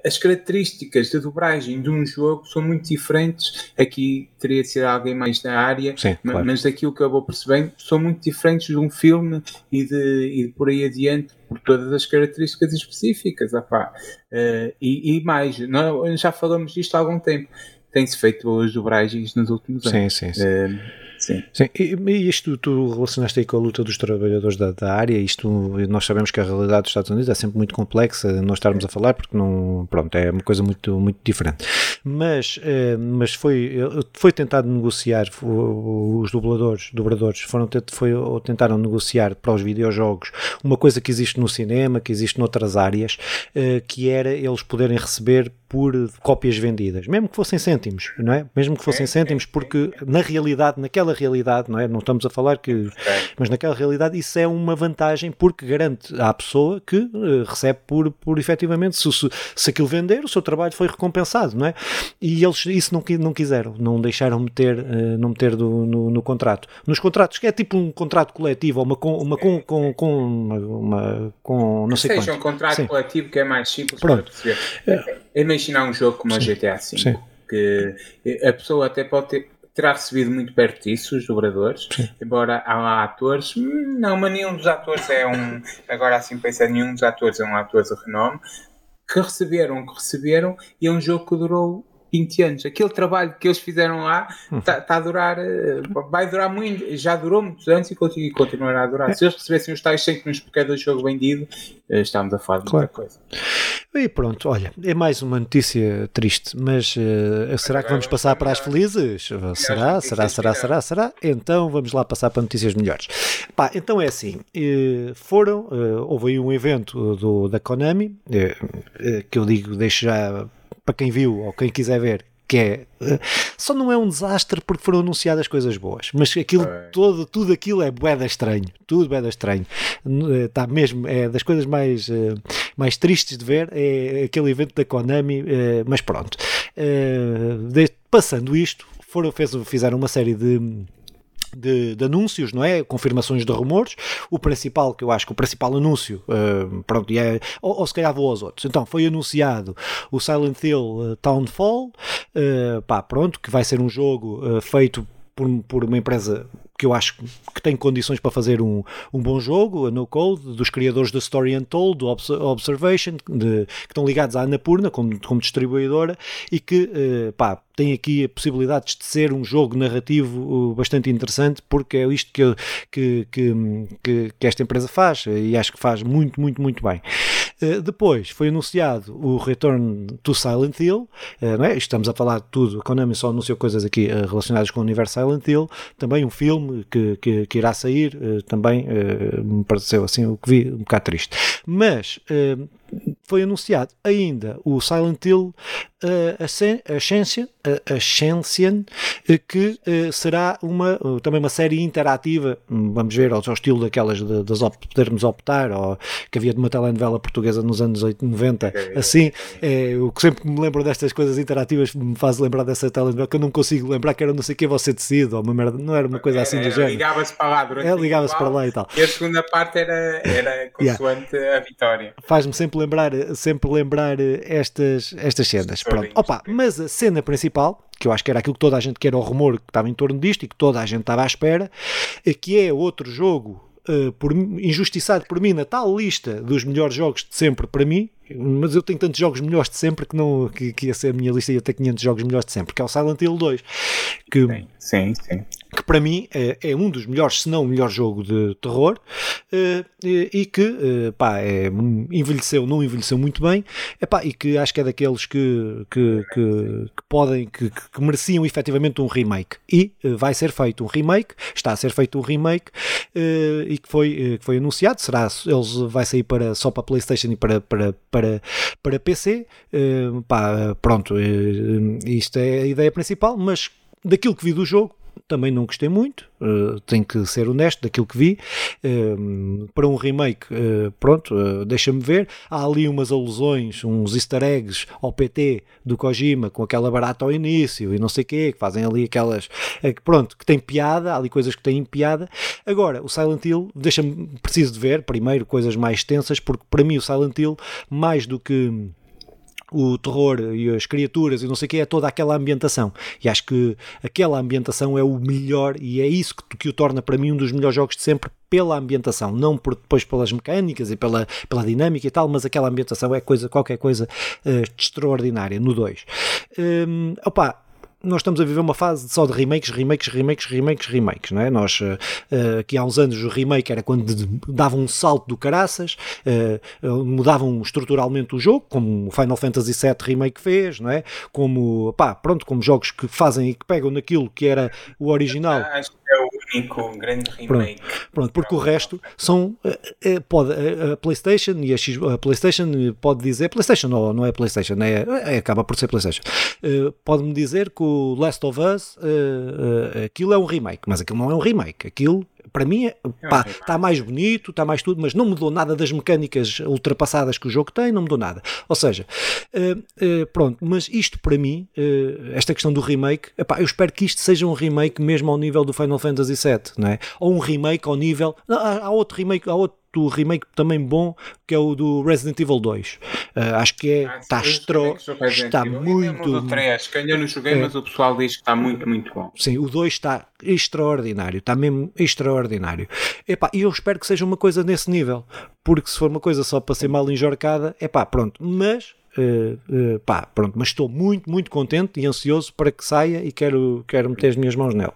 [0.05, 3.73] as características da dobragem de um jogo são muito diferentes.
[3.77, 6.47] Aqui teria de ser alguém mais da área, Sim, claro.
[6.47, 10.47] mas daquilo que eu vou percebendo, são muito diferentes de um filme e de, e
[10.47, 13.53] de por aí adiante, por todas as características específicas.
[13.53, 17.49] Uh, e, e, mais, não, já falamos disto há algum tempo.
[17.91, 20.15] Tem-se feito as dobragens nos últimos anos.
[20.15, 20.47] Sim, sim, sim.
[20.47, 21.41] Uh, Sim.
[21.53, 21.69] Sim.
[21.79, 25.49] E, e, isto tu relacionaste aí com a luta dos trabalhadores da, da, área, isto
[25.89, 28.89] nós sabemos que a realidade dos Estados Unidos é sempre muito complexa, nós estarmos a
[28.89, 31.65] falar porque não, pronto, é uma coisa muito, muito diferente.
[32.03, 33.73] Mas, eh, mas foi,
[34.13, 38.11] foi tentado negociar, os dubladores, dobradores foram, foi,
[38.43, 40.33] tentaram negociar para os videojogos
[40.65, 43.17] uma coisa que existe no cinema, que existe noutras áreas,
[43.55, 48.45] eh, que era eles poderem receber por cópias vendidas, mesmo que fossem cêntimos, não é?
[48.55, 51.89] Mesmo que fossem cêntimos, porque na realidade, naquela realidade, não é?
[51.89, 52.91] Não estamos a falar que,
[53.39, 58.11] mas naquela realidade isso é uma vantagem porque garante à pessoa que uh, recebe por,
[58.11, 61.75] por efetivamente, se, se, se aquilo vender, o seu trabalho foi recompensado, não é?
[62.21, 66.21] E eles isso não, não quiseram, não deixaram meter, uh, não meter do, no, no,
[66.21, 66.69] contrato.
[66.87, 70.27] Nos contratos, que é tipo um contrato coletivo, ou uma com, uma com, com, com
[70.27, 72.37] uma, uma com, não sei seja quanto.
[72.37, 72.87] um contrato Sim.
[72.87, 74.25] coletivo que é mais simples Pronto.
[74.25, 74.59] para perceber.
[74.87, 75.23] É,
[75.71, 77.19] imaginar um jogo como a GTA V, Sim.
[77.49, 77.97] que
[78.45, 82.09] a pessoa até pode ter, terá recebido muito perto disso, os dobradores, Sim.
[82.21, 86.69] embora há lá atores, hum, não, mas nenhum dos atores é um, agora assim pensar,
[86.69, 88.41] nenhum dos atores é um ator de renome,
[89.11, 92.67] que receberam o que receberam e é um jogo que durou 20 anos.
[92.67, 97.17] Aquele trabalho que eles fizeram lá está tá a durar, eh, vai durar muito, já
[97.17, 99.15] durou muitos anos e continuará a durar.
[99.15, 101.49] Se eles recebessem os tais cêntimos por cada jogo vendido,
[101.89, 102.87] eh, estamos a falar de claro.
[102.87, 103.19] muita coisa.
[103.95, 108.51] E pronto, olha, é mais uma notícia triste, mas uh, será que vamos passar para
[108.51, 109.29] as felizes?
[109.55, 111.13] Será, será, será, será, será?
[111.23, 113.09] Então vamos lá passar para notícias melhores.
[113.55, 114.41] Pá, então é assim,
[115.15, 115.69] foram,
[116.09, 118.17] houve aí um evento do, da Konami,
[119.31, 120.49] que eu digo, deixo já
[120.93, 122.87] para quem viu ou quem quiser ver, que é
[123.57, 126.89] só não é um desastre porque foram anunciadas coisas boas, mas aquilo é.
[126.93, 129.67] todo, tudo aquilo é boeda estranho, tudo boeda estranho.
[130.45, 132.35] Está mesmo, é das coisas mais, eh,
[132.77, 136.37] mais tristes de ver, é aquele evento da Konami, eh, mas pronto.
[136.77, 139.33] Eh, passando isto, foram,
[139.65, 140.61] fizeram uma série de
[141.57, 142.83] de, de, anúncios, não é?
[142.83, 143.97] Confirmações de rumores.
[144.31, 147.95] O principal, que eu acho que o principal anúncio, uh, pronto, é, ou, ou, se
[147.95, 148.65] calhar vou aos outros.
[148.65, 149.77] Então, foi anunciado
[150.11, 155.49] o Silent Hill uh, Townfall, uh, pá, pronto, que vai ser um jogo feito por,
[155.67, 156.47] por uma empresa
[156.79, 157.15] que eu acho
[157.55, 161.21] que tem condições para fazer um, um bom jogo, a No Code, dos criadores da
[161.21, 166.19] Story Untold, do Observation, de, que estão ligados à Anapurna como, como distribuidora
[166.51, 171.63] e que, uh, pá, tem aqui a possibilidade de ser um jogo narrativo bastante interessante,
[171.69, 172.55] porque é isto que,
[172.91, 177.01] que, que, que esta empresa faz e acho que faz muito, muito, muito bem.
[177.63, 181.09] Uh, depois foi anunciado o Return to Silent Hill,
[181.41, 181.77] não é?
[181.77, 184.83] estamos a falar de tudo, a Konami só anunciou coisas aqui uh, relacionadas com o
[184.83, 188.87] universo Silent Hill, também um filme que, que, que irá sair, também
[189.43, 191.37] me pareceu assim, o que vi um bocado triste.
[191.67, 192.19] Mas
[193.25, 195.55] foi anunciado ainda o Silent Hill
[196.05, 196.43] uh,
[196.95, 198.81] Ascension, uh, Ascension
[199.29, 203.53] uh, que uh, será uma, uh, também uma série interativa, hum, vamos ver, ao, ao
[203.53, 205.99] estilo daquelas de, das op podermos optar, ou
[206.31, 210.49] que havia de uma telenovela portuguesa nos anos 80, 90, assim, é, o que sempre
[210.49, 214.15] me lembro destas coisas interativas me faz lembrar dessa telenovela que eu não consigo lembrar
[214.15, 216.43] que era não sei o que você decide, ou uma merda, não era uma coisa
[216.43, 216.91] assim do género.
[216.91, 218.89] Ligava-se para lá durante é, ligava-se para lá e tal.
[218.97, 221.59] E a segunda parte era, era consoante yeah.
[221.59, 222.15] a vitória.
[222.23, 225.83] Faz-me sempre lembrar, sempre lembrar estas, estas cenas.
[225.93, 226.11] Pronto.
[226.15, 228.99] Opa, mas a cena principal, que eu acho que era aquilo que toda a gente,
[228.99, 231.23] que era o rumor que estava em torno disto e que toda a gente estava
[231.23, 231.71] à espera,
[232.25, 236.95] é que é outro jogo uh, por, injustiçado por mim na tal lista dos melhores
[236.95, 240.49] jogos de sempre para mim, mas eu tenho tantos jogos melhores de sempre que, não,
[240.49, 242.83] que, que ia ser a minha lista ia ter 500 jogos melhores de sempre, que
[242.83, 243.65] é o Silent Hill 2.
[244.31, 245.15] Que, sim, sim.
[245.15, 248.55] sim que para mim é, é, um dos melhores, se não o melhor jogo de
[248.61, 248.99] terror,
[249.53, 251.69] uh, e, que uh, pá, é,
[252.11, 253.65] envelheceu, não envelheceu muito bem,
[254.01, 258.45] epá, e que acho que é daqueles que, que, que, que podem, que, que, mereciam
[258.45, 259.57] efetivamente um remake.
[259.71, 262.71] E uh, vai ser feito um remake, está a ser feito um remake,
[263.15, 267.37] e que foi, que foi anunciado, será, eles vai sair para, só para Playstation e
[267.37, 268.22] para, para, para,
[268.83, 269.47] para PC,
[270.29, 271.15] pá, pronto,
[272.07, 273.71] isto é a ideia principal, mas
[274.05, 274.95] daquilo que vi do jogo,
[275.29, 278.39] também não gostei muito, uh, tenho que ser honesto daquilo que vi.
[278.85, 282.29] Uh, para um remake, uh, pronto, deixa-me ver.
[282.51, 287.33] Há ali umas alusões, uns easter eggs ao PT do Kojima, com aquela barata ao
[287.33, 289.49] início e não sei o quê, que fazem ali aquelas.
[290.05, 292.29] pronto, que tem piada, há ali coisas que têm piada.
[292.67, 296.97] Agora, o Silent Hill, deixa-me, preciso de ver, primeiro, coisas mais tensas, porque para mim
[296.97, 297.57] o Silent Hill,
[297.89, 298.91] mais do que
[299.73, 302.93] o terror e as criaturas e não sei o que, é toda aquela ambientação.
[303.23, 307.03] E acho que aquela ambientação é o melhor e é isso que, que o torna
[307.03, 310.91] para mim um dos melhores jogos de sempre pela ambientação, não por, depois pelas mecânicas
[310.91, 314.07] e pela, pela dinâmica e tal, mas aquela ambientação é coisa, qualquer coisa
[314.45, 316.05] uh, extraordinária no 2.
[316.59, 317.62] Um, opa,
[318.03, 321.51] nós estamos a viver uma fase só de remakes, remakes, remakes, remakes, remakes, não é?
[321.51, 324.15] Nós, uh, aqui há uns anos, o remake era quando
[324.49, 325.97] davam um salto do caraças,
[326.83, 331.05] uh, mudavam estruturalmente o jogo, como o Final Fantasy VII Remake fez, não é?
[331.33, 335.61] Como, pá, pronto, como jogos que fazem e que pegam naquilo que era o original.
[335.73, 337.81] Acho que é o único grande remake.
[337.81, 342.67] Pronto, pronto porque o resto são, uh, pode, a PlayStation e a, X, a PlayStation
[343.01, 346.23] pode dizer, PlayStation não, não é PlayStation, é, é acaba por ser PlayStation,
[347.05, 348.99] pode-me dizer que o Last of Us,
[350.05, 351.87] aquilo é um remake, mas aquilo não é um remake.
[351.87, 352.97] Aquilo, para mim, é,
[353.29, 357.47] pá, está mais bonito, está mais tudo, mas não mudou nada das mecânicas ultrapassadas que
[357.47, 358.43] o jogo tem, não mudou nada.
[358.69, 359.07] Ou seja,
[359.55, 361.69] uh, pronto, mas isto para mim,
[362.35, 365.65] esta questão do remake, epá, eu espero que isto seja um remake mesmo ao nível
[365.65, 366.99] do Final Fantasy VII, não é?
[367.21, 368.37] Ou um remake ao nível.
[368.49, 371.15] Há, há outro remake, há outro do remake também bom,
[371.47, 372.95] que é o do Resident Evil 2.
[372.95, 372.99] Uh,
[373.37, 376.37] ah, acho que é, ah, está, estro, está muito...
[376.37, 379.13] O 3, que ainda não joguei, é, mas o pessoal diz que está muito, muito
[379.13, 379.31] bom.
[379.37, 382.89] Sim, o 2 está extraordinário, está mesmo extraordinário.
[383.53, 385.25] E eu espero que seja uma coisa nesse nível,
[385.63, 388.95] porque se for uma coisa só para ser mal enjorcada, é pá, pronto, mas...
[389.15, 393.31] Uh, uh, pá, pronto, mas estou muito, muito contente e ansioso para que saia e
[393.31, 394.93] quero, quero meter as minhas mãos nele.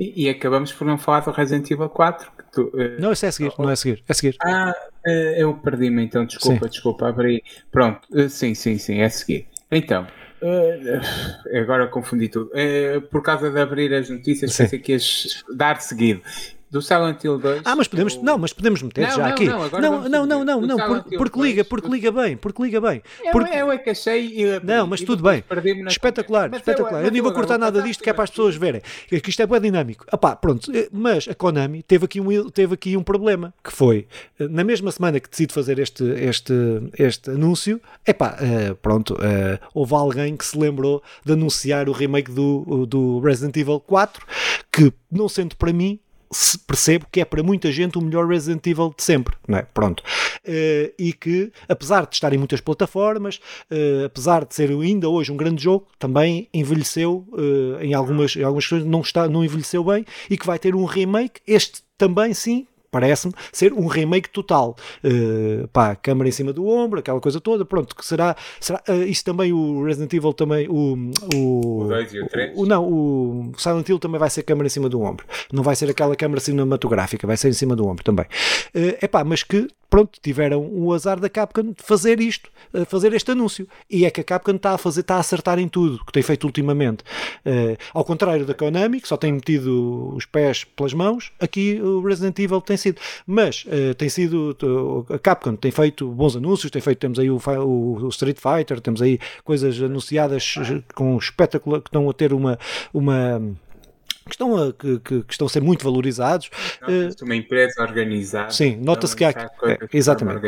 [0.00, 3.28] E, e acabamos por não falar do Resident Evil 4, Tu, uh, não, isso é
[3.28, 4.36] a seguir, não é a seguir, é a seguir.
[4.42, 4.74] Ah,
[5.06, 6.70] uh, eu perdi-me então, desculpa, sim.
[6.70, 7.44] desculpa, abri.
[7.70, 9.46] Pronto, uh, sim, sim, sim, é a seguir.
[9.70, 10.06] Então,
[11.54, 12.50] agora confundi tudo.
[13.10, 16.22] por causa de abrir as notícias, pensei que ias dar seguido
[16.70, 17.62] do Silent Hill 2.
[17.64, 19.46] Ah, mas podemos, não, mas podemos meter não, já não, aqui.
[19.46, 23.02] Não, não, não, não, não, não, por, porque liga, porque liga bem, porque liga bem.
[23.32, 23.50] Porque...
[23.50, 24.26] Eu, eu é que achei.
[24.26, 25.42] E, não, mas tudo bem.
[25.88, 27.04] Espetacular, espetacular.
[27.04, 28.80] Eu, nem vou cortar nada disto que é para as pessoas verem.
[29.08, 30.04] Que isto é bem dinâmico.
[30.12, 34.06] Epá, pronto, eh, mas a Konami teve aqui, um, teve aqui um problema, que foi,
[34.38, 36.52] eh, na mesma semana que decide fazer este, este,
[36.96, 42.30] este anúncio, epá, uh, pronto, uh, houve alguém que se lembrou de anunciar o remake
[42.30, 44.24] do, do Resident Evil 4,
[44.72, 45.98] que, não sendo para mim,
[46.66, 49.62] percebo que é para muita gente o melhor Resident Evil de sempre, não é?
[49.62, 50.02] Pronto.
[50.46, 53.40] Uh, e que, apesar de estar em muitas plataformas,
[53.70, 58.44] uh, apesar de ser ainda hoje um grande jogo, também envelheceu uh, em algumas, em
[58.44, 61.40] algumas coisas, não, está, não envelheceu bem e que vai ter um remake.
[61.46, 64.76] Este também, sim, parece-me ser um remake total.
[65.04, 69.02] Uh, pá, câmara em cima do ombro, aquela coisa toda, pronto, que será, será uh,
[69.02, 70.90] isso também o Resident Evil também, o
[71.34, 72.52] o, o 2 e o 3?
[72.56, 75.26] O, não, o Silent Hill também vai ser câmara em cima do ombro.
[75.52, 78.26] Não vai ser aquela câmara cinematográfica, vai ser em cima do ombro também.
[78.74, 82.48] É uh, pá, mas que pronto, tiveram o azar da Capcom de fazer isto,
[82.86, 83.66] fazer este anúncio.
[83.90, 86.22] E é que a Capcom está a fazer, está a acertar em tudo que tem
[86.22, 87.02] feito ultimamente.
[87.44, 92.00] Uh, ao contrário da Konami, que só tem metido os pés pelas mãos, aqui o
[92.00, 93.00] Resident Evil tem sido.
[93.26, 94.56] Mas uh, tem sido,
[95.08, 98.80] a Capcom tem feito bons anúncios, tem feito, temos aí o, o, o Street Fighter,
[98.80, 100.54] temos aí coisas anunciadas
[100.94, 102.58] com espetáculo que estão a ter uma,
[102.92, 103.40] uma
[104.24, 106.50] que estão a, que, que, estão a ser muito valorizados.
[106.82, 108.50] Uh, uma empresa organizada.
[108.50, 109.30] Sim, nota-se que há.
[109.30, 110.40] É, exatamente.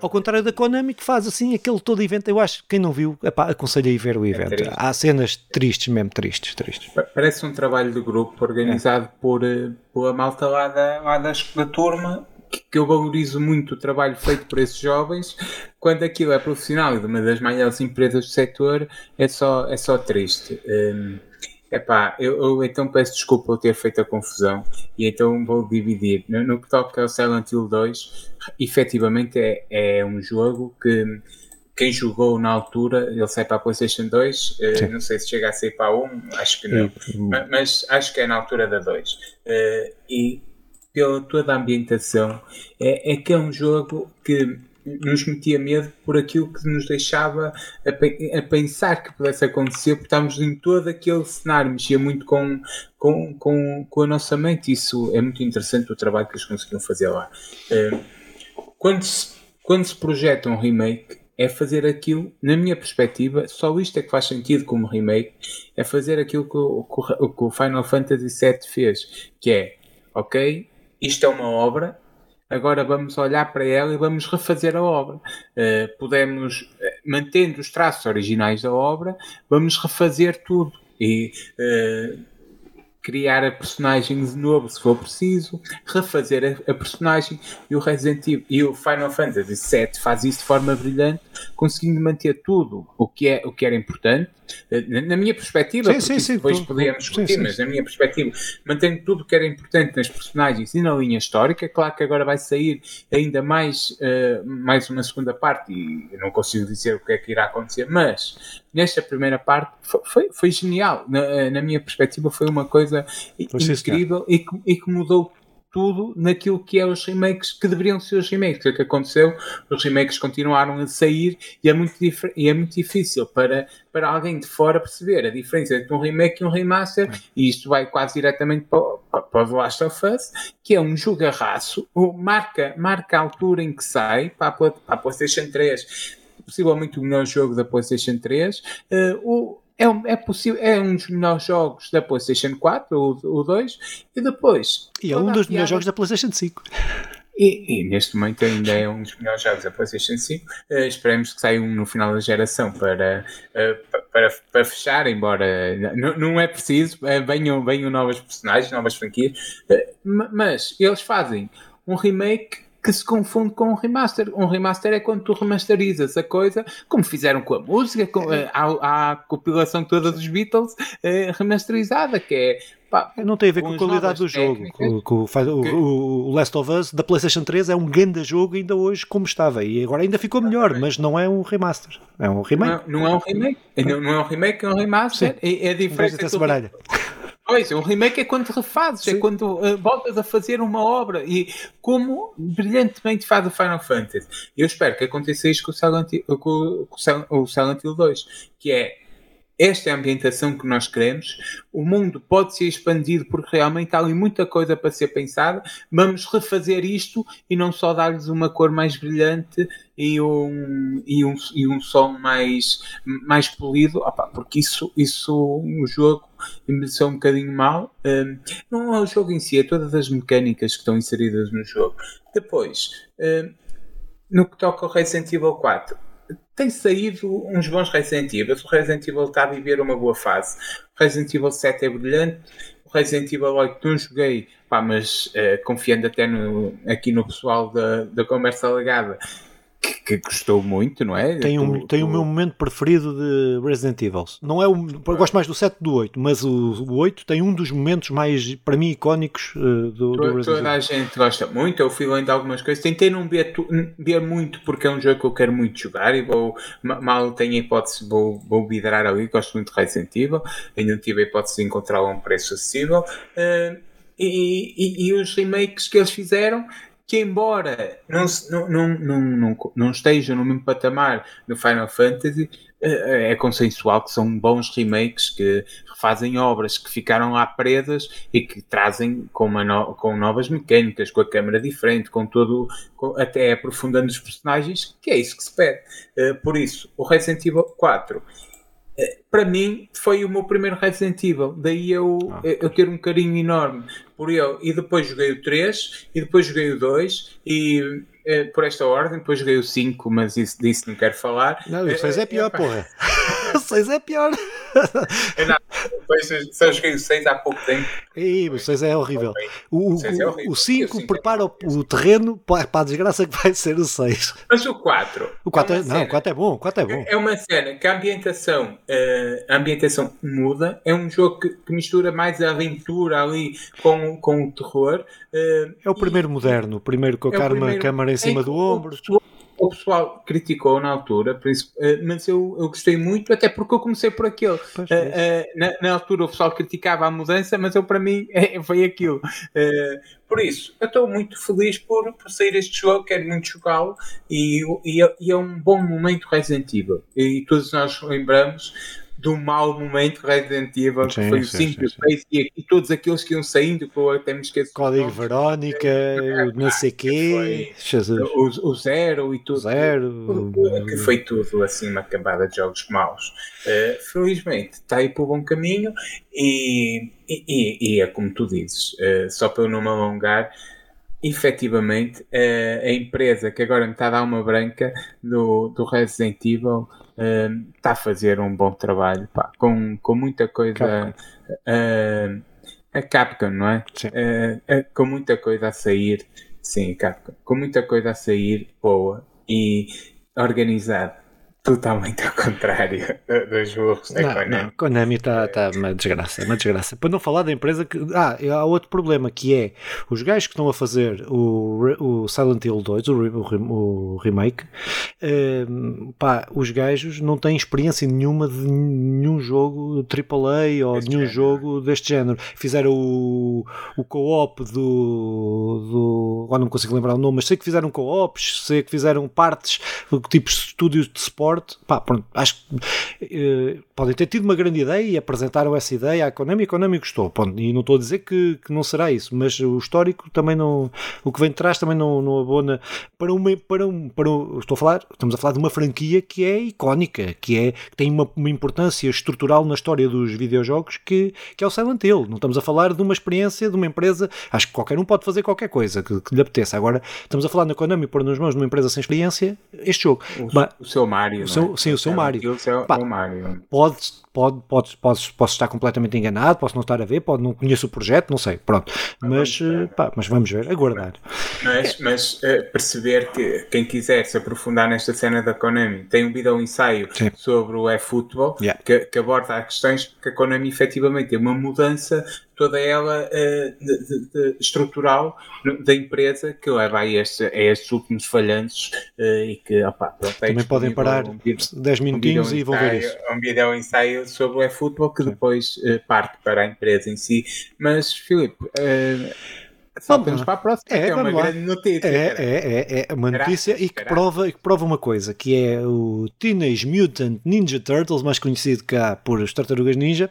[0.00, 2.92] Ao contrário da Konami, que faz assim aquele todo evento, eu acho que quem não
[2.92, 4.62] viu, epá, aconselho a ir ver o é evento.
[4.64, 6.92] É há cenas tristes mesmo, tristes, tristes.
[7.14, 9.08] Parece um trabalho de grupo organizado é.
[9.20, 12.26] por, eh, por a malta lá da, lá da, da turma
[12.70, 15.36] que eu valorizo muito o trabalho feito por esses jovens,
[15.80, 18.88] quando aquilo é profissional e de uma das maiores empresas do setor,
[19.18, 20.60] é só, é só triste.
[20.66, 21.18] Um,
[21.74, 24.62] Epá, eu, eu então peço desculpa por ter feito a confusão
[24.96, 26.24] e então vou dividir.
[26.28, 29.66] No, no que toca ao Silent Hill 2, efetivamente é,
[29.98, 31.20] é um jogo que
[31.76, 35.48] quem jogou na altura, ele sai para a PlayStation 2, uh, não sei se chega
[35.48, 36.92] a sair para a 1, acho que não,
[37.28, 39.12] mas, mas, acho que é na altura da 2.
[39.12, 40.40] Uh, e
[40.92, 42.40] pela toda a ambientação,
[42.80, 47.52] é, é que é um jogo que nos metia medo por aquilo que nos deixava
[47.86, 52.60] a, a, pensar que pudesse acontecer, porque estávamos em todo aquele cenário, mexia muito com,
[52.98, 54.70] com, com, com a nossa mente.
[54.70, 57.30] Isso é muito interessante o trabalho que eles conseguiram fazer lá.
[57.70, 58.00] Uh,
[58.78, 63.98] quando, se, quando se projeta um remake, é fazer aquilo, na minha perspectiva, só isto
[63.98, 65.34] é que faz sentido como remake,
[65.76, 69.76] é fazer aquilo que o, que o Final Fantasy VII fez, que é,
[70.14, 70.68] ok,
[71.00, 71.98] isto é uma obra,
[72.48, 75.16] agora vamos olhar para ela e vamos refazer a obra.
[75.16, 79.16] Uh, podemos, eh, mantendo os traços originais da obra,
[79.48, 80.72] vamos refazer tudo.
[81.00, 82.33] E uh,
[83.04, 87.38] criar a personagem de novo se for preciso, refazer a, a, personagem
[87.68, 91.20] e o Resident Evil e o Final Fantasy VII faz isso de forma brilhante,
[91.54, 94.30] conseguindo manter tudo o que, é, o que era importante,
[94.70, 98.34] eh, na minha perspectiva, sim, sim, sim, depois podíamos discutir, mas na minha perspectiva,
[98.64, 102.24] mantendo tudo o que era importante nas personagens e na linha histórica, claro que agora
[102.24, 102.80] vai sair
[103.12, 107.18] ainda mais, uh, mais uma segunda parte e eu não consigo dizer o que é
[107.18, 109.72] que irá acontecer, mas nesta primeira parte
[110.04, 111.04] foi, foi, genial.
[111.08, 113.06] Na, na, minha perspectiva, foi uma coisa
[113.38, 115.32] incrível e que, e que mudou
[115.74, 118.64] tudo naquilo que é os remakes que deveriam ser os remakes.
[118.64, 119.36] O que aconteceu?
[119.68, 121.94] Os remakes continuaram a sair e é muito,
[122.36, 126.44] e é muito difícil para, para alguém de fora perceber a diferença entre um remake
[126.44, 130.76] e um remaster, e isto vai quase diretamente para, para, The Last of Us, que
[130.76, 135.50] é um jogarraço, marca, marca a altura em que sai para a, para a PlayStation
[135.50, 138.58] 3 possivelmente o melhor jogo da PlayStation 3.
[138.58, 143.40] Uh, eh, o, é, é, possível, é um dos melhores jogos da PlayStation 4, o,
[143.40, 144.90] o 2, e depois.
[145.02, 146.62] E é um dos melhores jogos da PlayStation 5.
[147.36, 150.44] E, e, neste momento ainda é um dos melhores jogos da PlayStation 5.
[150.70, 155.76] Uh, esperemos que saia um no final da geração para, uh, para, para fechar, embora
[156.16, 159.64] não é preciso, uh, venham, venham novas personagens, novas franquias,
[160.14, 161.50] mas eles fazem
[161.86, 164.30] um remake que se confunde com um remaster.
[164.36, 168.50] Um remaster é quando tu remasterizas a coisa, como fizeram com a música, com, a,
[168.52, 172.58] a, a compilação toda dos Beatles é, remasterizada, que é
[172.94, 174.70] Pá, não tem a ver com a qualidade do jogo.
[174.70, 178.76] Com, com, o, o, Last of Us da PlayStation 3 é um grande jogo ainda
[178.76, 182.42] hoje como estava e agora ainda ficou melhor, mas não é um remaster, é um
[182.42, 182.84] remake.
[182.86, 185.36] Não, não é um remake, não, não, é um remake, é um remaster.
[185.42, 186.24] É, é diferente.
[187.46, 189.16] Pois, um remake é quando refazes, é Sim.
[189.18, 194.26] é quando uh, voltas a fazer uma obra e como brilhantemente faz o Final Fantasy.
[194.56, 198.72] Eu espero que aconteça isso com o Silent, com, com o Silent Hill 2, que
[198.72, 199.03] é
[199.58, 201.36] esta é a ambientação que nós queremos.
[201.72, 205.62] O mundo pode ser expandido porque realmente há ali muita coisa para ser pensada.
[205.90, 211.34] Vamos refazer isto e não só dar-lhes uma cor mais brilhante e um, e um,
[211.54, 216.28] e um som mais, mais polido, opa, porque isso, isso o jogo
[216.68, 217.94] envelheceu um bocadinho mal.
[218.04, 218.38] Um,
[218.70, 221.96] não é o jogo em si, é todas as mecânicas que estão inseridas no jogo.
[222.34, 222.90] Depois,
[223.20, 223.54] um,
[224.30, 225.96] no que toca ao Resident Evil 4,
[226.54, 228.54] tem saído uns bons Resident Evil.
[228.54, 230.56] O Resident Evil está a viver uma boa fase.
[230.98, 232.38] O Resident Evil 7 é brilhante.
[232.84, 237.70] O Resident Evil 8 não joguei, pá, mas uh, confiando até no, aqui no pessoal
[237.70, 239.18] da, da conversa legada,
[240.04, 241.36] que, gostou muito, não é?
[241.38, 242.06] Tem, um, tu, tem tu...
[242.06, 244.24] o meu momento preferido de Resident Evil.
[244.42, 247.42] Não é o, eu gosto mais do 7 do 8, mas o, o 8 tem
[247.42, 250.56] um dos momentos mais, para mim, icónicos uh, do, do Resident Evil.
[250.56, 252.82] Toda a gente gosta muito, eu fui lendo algumas coisas.
[252.82, 253.54] Tentei não ver,
[253.98, 257.52] ver muito porque é um jogo que eu quero muito jogar e vou, mal tenho
[257.52, 259.26] a hipótese, vou, vou vidrar ali.
[259.26, 260.42] Gosto muito de Resident Evil,
[260.76, 263.00] ainda não tive a hipótese de encontrá-lo a um preço acessível.
[263.00, 266.64] Uh, e, e, e, os remakes que eles fizeram
[267.06, 268.24] que embora não,
[268.68, 272.48] não, não, não, não esteja no mesmo patamar do Final Fantasy,
[272.80, 278.40] eh, é consensual que são bons remakes que refazem obras que ficaram lá presas e
[278.40, 283.52] que trazem com, no, com novas mecânicas, com a câmera diferente, com todo, com, até
[283.52, 285.80] aprofundando os personagens, que é isso que se pede.
[286.16, 288.22] Eh, por isso, o Resident Evil 4
[289.30, 292.40] para mim foi o meu primeiro Resident Evil, daí eu, ah.
[292.44, 293.84] eu ter um carinho enorme
[294.16, 294.58] por ele.
[294.62, 299.18] E depois joguei o 3, e depois joguei o 2, e eh, por esta ordem,
[299.18, 301.62] depois joguei o 5, mas isso, disso não quero falar.
[301.66, 302.88] Não, o 6 é pior, é, porra.
[303.54, 304.32] O 6 é pior.
[306.52, 307.86] Só joguei o 6 há pouco tempo.
[308.16, 309.32] E, o 6 é horrível.
[309.70, 313.84] O, o, o 5 é prepara o, terreno para a desgraça que vai ser o
[313.84, 314.34] 6.
[314.50, 315.30] Mas o 4.
[315.44, 317.04] O 4 é, é não, o 4 é bom, o 4 é bom.
[317.08, 320.80] É uma cena que a ambientação, uh, a ambientação muda.
[320.84, 325.04] É um jogo que, mistura mais a aventura ali com, com o terror.
[325.32, 328.96] Uh, é o primeiro moderno, o primeiro com a é câmara em cima do ombro
[329.08, 329.20] o
[329.68, 334.26] pessoal criticou na altura, uh, mas eu, eu gostei muito, até porque eu comecei por
[334.26, 334.58] aquilo.
[334.78, 338.26] Uh, uh, na, na, altura o pessoal criticava a mudança, mas eu para mim
[338.64, 339.20] foi aquilo.
[340.28, 343.96] por isso, eu estou muito feliz por, por sair este jogo, quero muito jogá-lo
[344.28, 347.02] e, e, e, é um bom momento Resident Evil.
[347.16, 351.86] E todos nós lembramos do mau momento Resident Evil, sim, que foi o 5 e
[351.86, 354.70] o 6 e, e, todos aqueles que iam saindo, que eu até me esqueço.
[354.74, 357.72] Código Verónica, é, não sei quê,
[358.34, 359.60] o, o Zero e tudo.
[359.60, 360.52] Zero.
[360.86, 363.32] Que foi tudo assim uma cambada de jogos maus.
[363.66, 365.94] Uh, felizmente está aí para o bom caminho
[366.30, 370.50] e, e, e é como tu dizes, uh, só para eu não me alongar
[371.26, 376.88] efetivamente a empresa que agora me está a dar uma branca do, do Resident Evil
[377.74, 381.14] está a fazer um bom trabalho, pá, com, com muita coisa.
[381.66, 382.42] Uh,
[382.92, 383.84] a Capcom, não é?
[384.04, 386.24] Uh, com muita coisa a sair,
[386.62, 389.86] sim, Capcom, com muita coisa a sair boa e
[390.36, 391.23] organizada
[391.64, 393.00] totalmente ao contrário
[393.50, 394.50] dos burros da não, Konami.
[394.50, 396.94] Não, Konami está tá uma desgraça, uma desgraça.
[396.94, 397.98] Para não falar da empresa que.
[398.14, 399.72] Ah, há outro problema que é
[400.10, 404.64] os gajos que estão a fazer o, o Silent Hill 2, o, o, o remake,
[405.22, 405.64] eh,
[406.18, 411.32] pá, os gajos não têm experiência nenhuma de nenhum jogo AAA ou nenhum género.
[411.32, 412.38] jogo deste género.
[412.56, 413.64] Fizeram o,
[413.96, 416.44] o co-op do, do.
[416.44, 419.80] Agora não consigo lembrar o nome, mas sei que fizeram co-ops, sei que fizeram partes,
[420.28, 421.53] tipo estúdios de suporte
[421.86, 422.76] pá, pronto, acho que
[423.22, 426.66] eh, podem ter tido uma grande ideia e apresentaram essa ideia à Konami e a
[426.66, 429.78] Konami gostou, pronto, e não estou a dizer que, que não será isso, mas o
[429.78, 430.90] histórico também não,
[431.22, 432.80] o que vem de trás também não, não abona
[433.18, 436.20] para uma, para um, para um, estou a falar, estamos a falar de uma franquia
[436.20, 440.96] que é icónica, que é, que tem uma, uma importância estrutural na história dos videojogos
[440.96, 443.86] que, que é o Silent Hill, não estamos a falar de uma experiência de uma
[443.86, 447.44] empresa, acho que qualquer um pode fazer qualquer coisa que, que lhe apeteça, agora estamos
[447.44, 450.22] a falar na Konami pôr nas mãos de uma empresa sem experiência, este jogo.
[450.38, 451.72] O, bah, o seu Mario Mario.
[451.72, 451.76] O seu, é?
[451.76, 452.52] sim, o seu Mario.
[452.52, 453.62] O seu, Pá, o Mario.
[453.70, 457.54] Pode, pode, pode, posso, posso estar completamente enganado, posso não estar a ver, pode não
[457.54, 458.92] conheço o projeto, não sei, pronto.
[459.22, 461.12] Mas, eh, pá, mas vamos ver, aguardar.
[461.62, 466.32] Mas, mas uh, perceber que quem quiser se aprofundar nesta cena da Konami tem um
[466.32, 467.30] vídeo ensaio Sim.
[467.36, 468.78] sobre o eFootball yeah.
[468.84, 472.24] que, que aborda as questões que a Konami efetivamente tem uma mudança
[472.56, 475.36] toda ela uh, de, de, de, estrutural
[475.80, 480.48] da empresa que leva a, este, a estes últimos falhanços uh, e que opa, é
[480.48, 481.38] também podem parar um
[481.72, 483.16] 10 minutinhos um e vão ver isso.
[483.30, 487.44] Um vídeo ensaio sobre o eFootball que depois uh, parte para a empresa em si.
[487.78, 488.56] Mas, Filipe,
[490.00, 491.42] Saltamos para a próxima, é, é uma lá.
[491.42, 492.08] grande notícia.
[492.08, 495.80] É, é, é, é uma notícia e que prova, que prova uma coisa, que é
[495.80, 500.30] o Teenage Mutant Ninja Turtles, mais conhecido cá por as Tartarugas Ninja,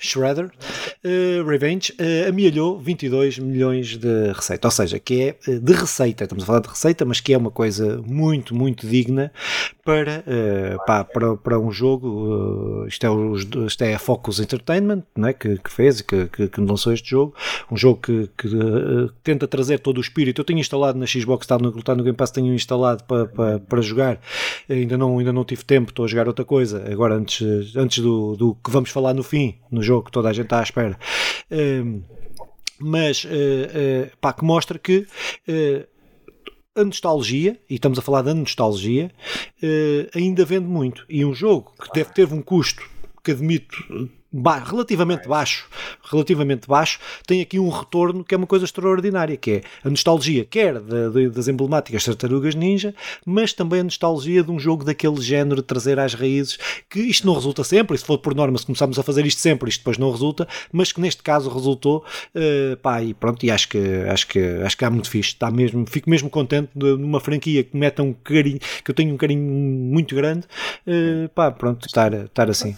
[0.00, 4.66] Shredder, uh, Revenge, uh, amealhou 22 milhões de receita.
[4.66, 7.38] Ou seja, que é uh, de receita, estamos a falar de receita, mas que é
[7.38, 9.32] uma coisa muito, muito digna
[9.84, 12.84] para, uh, pá, para, para um jogo.
[12.88, 15.32] isto, é os, isto é a Focus Entertainment não é?
[15.32, 17.34] que, que fez e que, que, que lançou este jogo.
[17.70, 18.48] Um jogo que, que
[19.22, 20.40] tenta trazer todo o espírito.
[20.40, 23.58] Eu tenho instalado na Xbox, está no, está no Game Pass, tenho instalado para, para,
[23.60, 24.20] para jogar.
[24.68, 26.84] Ainda não, ainda não tive tempo, estou a jogar outra coisa.
[26.90, 30.32] Agora, antes, antes do, do que vamos falar no fim, no jogo que toda a
[30.32, 30.98] gente está à espera.
[31.50, 32.02] Um,
[32.78, 35.06] mas, uh, uh, pá, que mostra que
[35.48, 35.86] uh,
[36.74, 39.08] a nostalgia, e estamos a falar da nostalgia,
[40.12, 41.06] ainda vende muito.
[41.08, 42.82] E um jogo que deve ter um custo
[43.22, 45.68] que admito ba relativamente baixo,
[46.10, 50.44] relativamente baixo, tem aqui um retorno que é uma coisa extraordinária, que é a nostalgia,
[50.44, 52.92] quer de, de, das emblemáticas tartarugas ninja,
[53.24, 56.58] mas também a nostalgia de um jogo daquele género de trazer às raízes,
[56.90, 59.40] que isto não resulta sempre, e se for por norma, se começarmos a fazer isto
[59.40, 62.04] sempre, isto depois não resulta, mas que neste caso resultou,
[62.34, 63.78] uh, pá, e pronto, e acho que,
[64.08, 67.62] acho que, acho que há muito fixe, está mesmo, fico mesmo contente de numa franquia
[67.62, 70.44] que meta um carinho, que eu tenho um carinho muito grande,
[70.88, 72.76] uh, pá, pronto, estar, estar assim.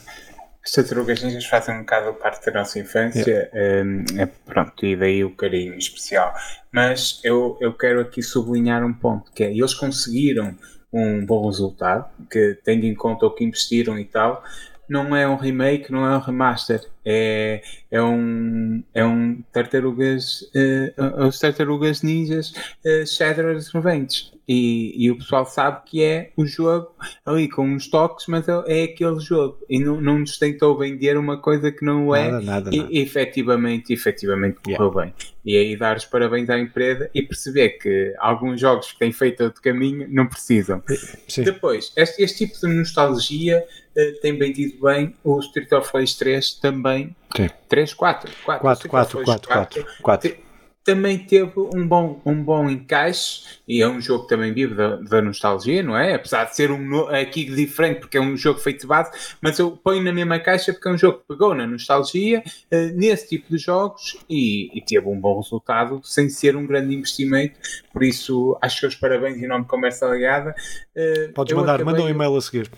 [0.67, 3.85] As tartarugas ninjas fazem um bocado parte da nossa infância, yeah.
[3.85, 6.35] um, é, pronto, e daí o carinho especial.
[6.73, 10.59] Mas eu, eu quero aqui sublinhar um ponto, que é, eles conseguiram
[10.93, 14.43] um bom resultado, que tendo em conta o que investiram e tal,
[14.89, 21.27] não é um remake, não é um remaster, É, é um, é um tartarugas, uh,
[21.29, 22.51] os tartarugas ninjas
[22.85, 24.37] uh, Shadow's Revenge.
[24.49, 26.95] E, e, o pessoal sabe que é o jogo
[27.25, 29.59] ali com uns toques, mas é, é aquele jogo.
[29.69, 32.31] E não, não nos tentou vender uma coisa que não é.
[32.31, 32.89] Nada, nada, e, nada.
[32.93, 35.03] efetivamente, efetivamente correu yeah.
[35.03, 35.15] bem.
[35.45, 39.43] E aí dar os parabéns à empresa e perceber que alguns jogos que têm feito
[39.43, 40.81] outro caminho não precisam.
[41.27, 41.43] Sim.
[41.43, 43.65] Depois, este, este tipo de nostalgia
[43.97, 45.13] uh, tem vendido bem.
[45.25, 46.96] O Street of Rage 3 também.
[47.37, 47.51] Sim.
[47.69, 48.31] 3, 4.
[48.45, 50.47] 4, 4, 4, 4, 4, 4
[50.87, 54.95] também teve um bom, um bom encaixe e é um jogo que também vive da,
[54.95, 56.15] da nostalgia, não é?
[56.15, 59.73] Apesar de ser um aqui diferente porque é um jogo feito de base, mas eu
[59.73, 62.41] ponho na mesma caixa porque é um jogo que pegou na nostalgia
[62.73, 66.95] uh, nesse tipo de jogos e, e, teve um bom resultado sem ser um grande
[66.95, 67.59] investimento,
[67.93, 70.55] por isso acho que os parabéns em nome de Conversa Ligada.
[70.97, 72.71] Uh, Podes mandar, manda um e-mail a seguir.